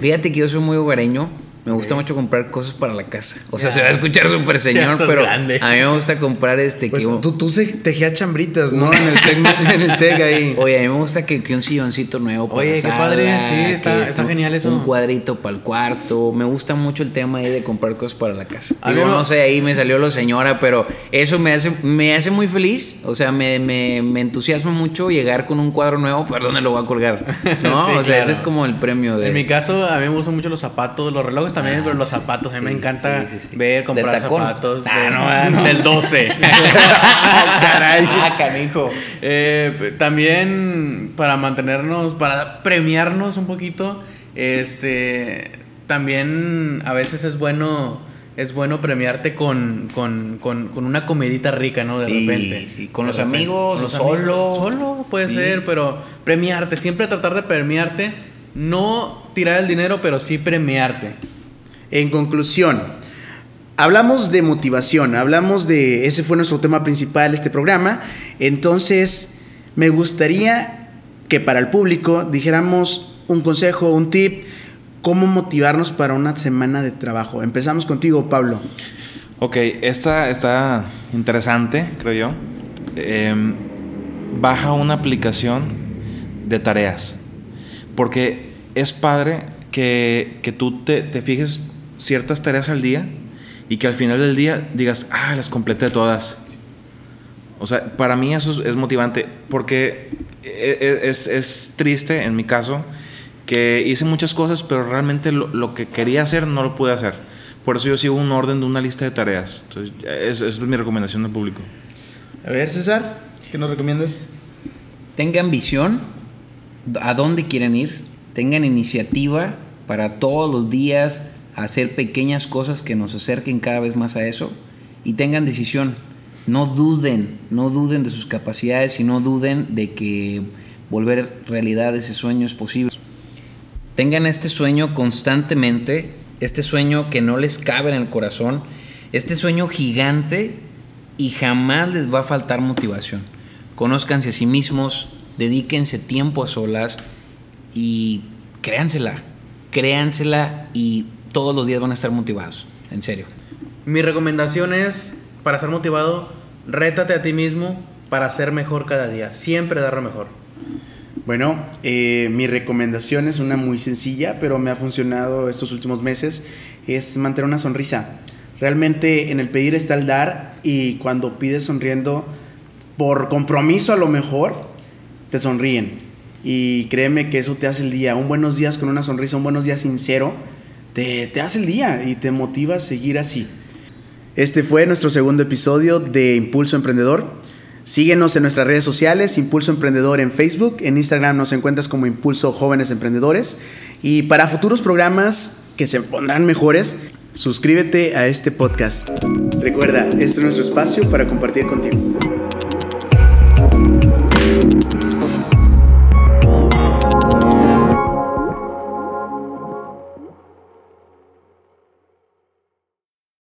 [0.00, 1.30] fíjate que yo soy muy hogareño.
[1.70, 3.36] Me gusta mucho comprar cosas para la casa.
[3.50, 5.60] O sea, se va a escuchar súper señor, pero grande.
[5.62, 8.92] a mí me gusta comprar este Pues que tú, tú se tejías chambritas, ¿no?
[8.92, 10.54] En el tec, en el tec ahí.
[10.58, 12.98] Oye, a mí me gusta que, que un silloncito nuevo para Oye, la qué sala,
[12.98, 14.68] padre, sí, está- está genial eso.
[14.68, 16.32] Un cuadrito para el cuarto.
[16.32, 18.74] Me gusta mucho el tema ahí de comprar cosas para la casa.
[18.88, 22.48] Digo, no sé, ahí me salió lo señora, pero eso me hace, me hace muy
[22.48, 23.00] feliz.
[23.04, 26.72] O sea, me, me, me entusiasma mucho llegar con un cuadro nuevo, pero ¿dónde lo
[26.72, 27.24] voy a colgar?
[27.62, 27.80] ¿No?
[27.86, 28.22] Sí, o sea, claro.
[28.22, 29.28] ese es como el premio de...
[29.28, 31.94] En mi caso, a mí me gustan mucho los zapatos, los relojes también, Ah, pero
[31.94, 32.52] los zapatos.
[32.54, 33.56] A mí me encanta sí, sí, sí.
[33.56, 34.84] ver, comprar zapatos.
[34.90, 35.62] Ah, de- no, ah, no.
[35.64, 36.28] Del 12.
[37.60, 38.06] Caray.
[38.10, 38.90] Ah, canijo.
[39.22, 44.02] Eh, también para mantenernos, para premiarnos un poquito,
[44.34, 45.52] este,
[45.86, 48.00] también a veces es bueno,
[48.36, 51.98] es bueno premiarte con, con, con, con una comidita rica, ¿no?
[51.98, 52.68] De Sí, repente.
[52.68, 53.36] sí, con De los repente.
[53.38, 54.54] amigos, Con los solo.
[54.56, 55.34] Solo puede Sí.
[55.34, 58.12] ser, pero premiarte, siempre tratar de premiarte,
[58.54, 61.14] no tirar el dinero, pero sí premiarte.
[61.90, 62.80] En conclusión,
[63.76, 68.00] hablamos de motivación, hablamos de, ese fue nuestro tema principal este programa,
[68.38, 69.40] entonces
[69.74, 70.90] me gustaría
[71.28, 74.44] que para el público dijéramos un consejo, un tip,
[75.02, 77.42] cómo motivarnos para una semana de trabajo.
[77.42, 78.60] Empezamos contigo, Pablo.
[79.38, 80.84] Ok, esta está
[81.14, 82.32] interesante, creo yo.
[82.96, 83.54] Em,
[84.40, 85.62] baja una aplicación
[86.46, 87.16] de tareas.
[87.94, 91.69] Porque es padre que, que tú te, te fijes
[92.00, 93.06] ciertas tareas al día
[93.68, 96.38] y que al final del día digas, ah, las completé todas.
[97.60, 100.10] O sea, para mí eso es, motivante porque
[100.42, 102.84] e- e- es, es triste en mi caso
[103.46, 107.14] que hice muchas cosas, pero realmente lo, lo que quería hacer no lo pude hacer.
[107.64, 109.66] Por eso yo sigo un orden de una lista de tareas.
[109.68, 111.60] Entonces, es- esa es mi recomendación al público.
[112.46, 113.18] A ver, César,
[113.52, 114.22] ¿qué nos recomiendas?
[115.14, 116.00] Tengan visión
[117.02, 121.26] a dónde quieren ir, tengan iniciativa para todos los días
[121.64, 124.52] hacer pequeñas cosas que nos acerquen cada vez más a eso
[125.04, 125.94] y tengan decisión.
[126.46, 130.42] No duden, no duden de sus capacidades y no duden de que
[130.88, 132.92] volver realidad ese sueño es posible.
[133.94, 138.62] Tengan este sueño constantemente, este sueño que no les cabe en el corazón,
[139.12, 140.58] este sueño gigante
[141.18, 143.22] y jamás les va a faltar motivación.
[143.74, 146.98] Conózcanse a sí mismos, dedíquense tiempo a solas
[147.74, 148.22] y
[148.62, 149.22] créansela,
[149.70, 153.26] créansela y todos los días van a estar motivados, en serio.
[153.86, 156.28] Mi recomendación es, para estar motivado,
[156.66, 159.32] rétate a ti mismo para ser mejor cada día.
[159.32, 160.26] Siempre dar lo mejor.
[161.26, 166.46] Bueno, eh, mi recomendación es una muy sencilla, pero me ha funcionado estos últimos meses,
[166.86, 168.20] es mantener una sonrisa.
[168.58, 172.26] Realmente en el pedir está el dar y cuando pides sonriendo,
[172.96, 174.66] por compromiso a lo mejor,
[175.30, 175.98] te sonríen.
[176.42, 178.14] Y créeme que eso te hace el día.
[178.14, 180.34] Un buenos días con una sonrisa, un buenos días sincero,
[180.92, 183.46] te, te hace el día y te motiva a seguir así.
[184.36, 187.34] Este fue nuestro segundo episodio de Impulso Emprendedor.
[187.84, 192.52] Síguenos en nuestras redes sociales, Impulso Emprendedor en Facebook, en Instagram nos encuentras como Impulso
[192.52, 193.58] Jóvenes Emprendedores
[194.02, 196.98] y para futuros programas que se pondrán mejores,
[197.34, 199.08] suscríbete a este podcast.
[199.60, 202.09] Recuerda, este es nuestro espacio para compartir contigo.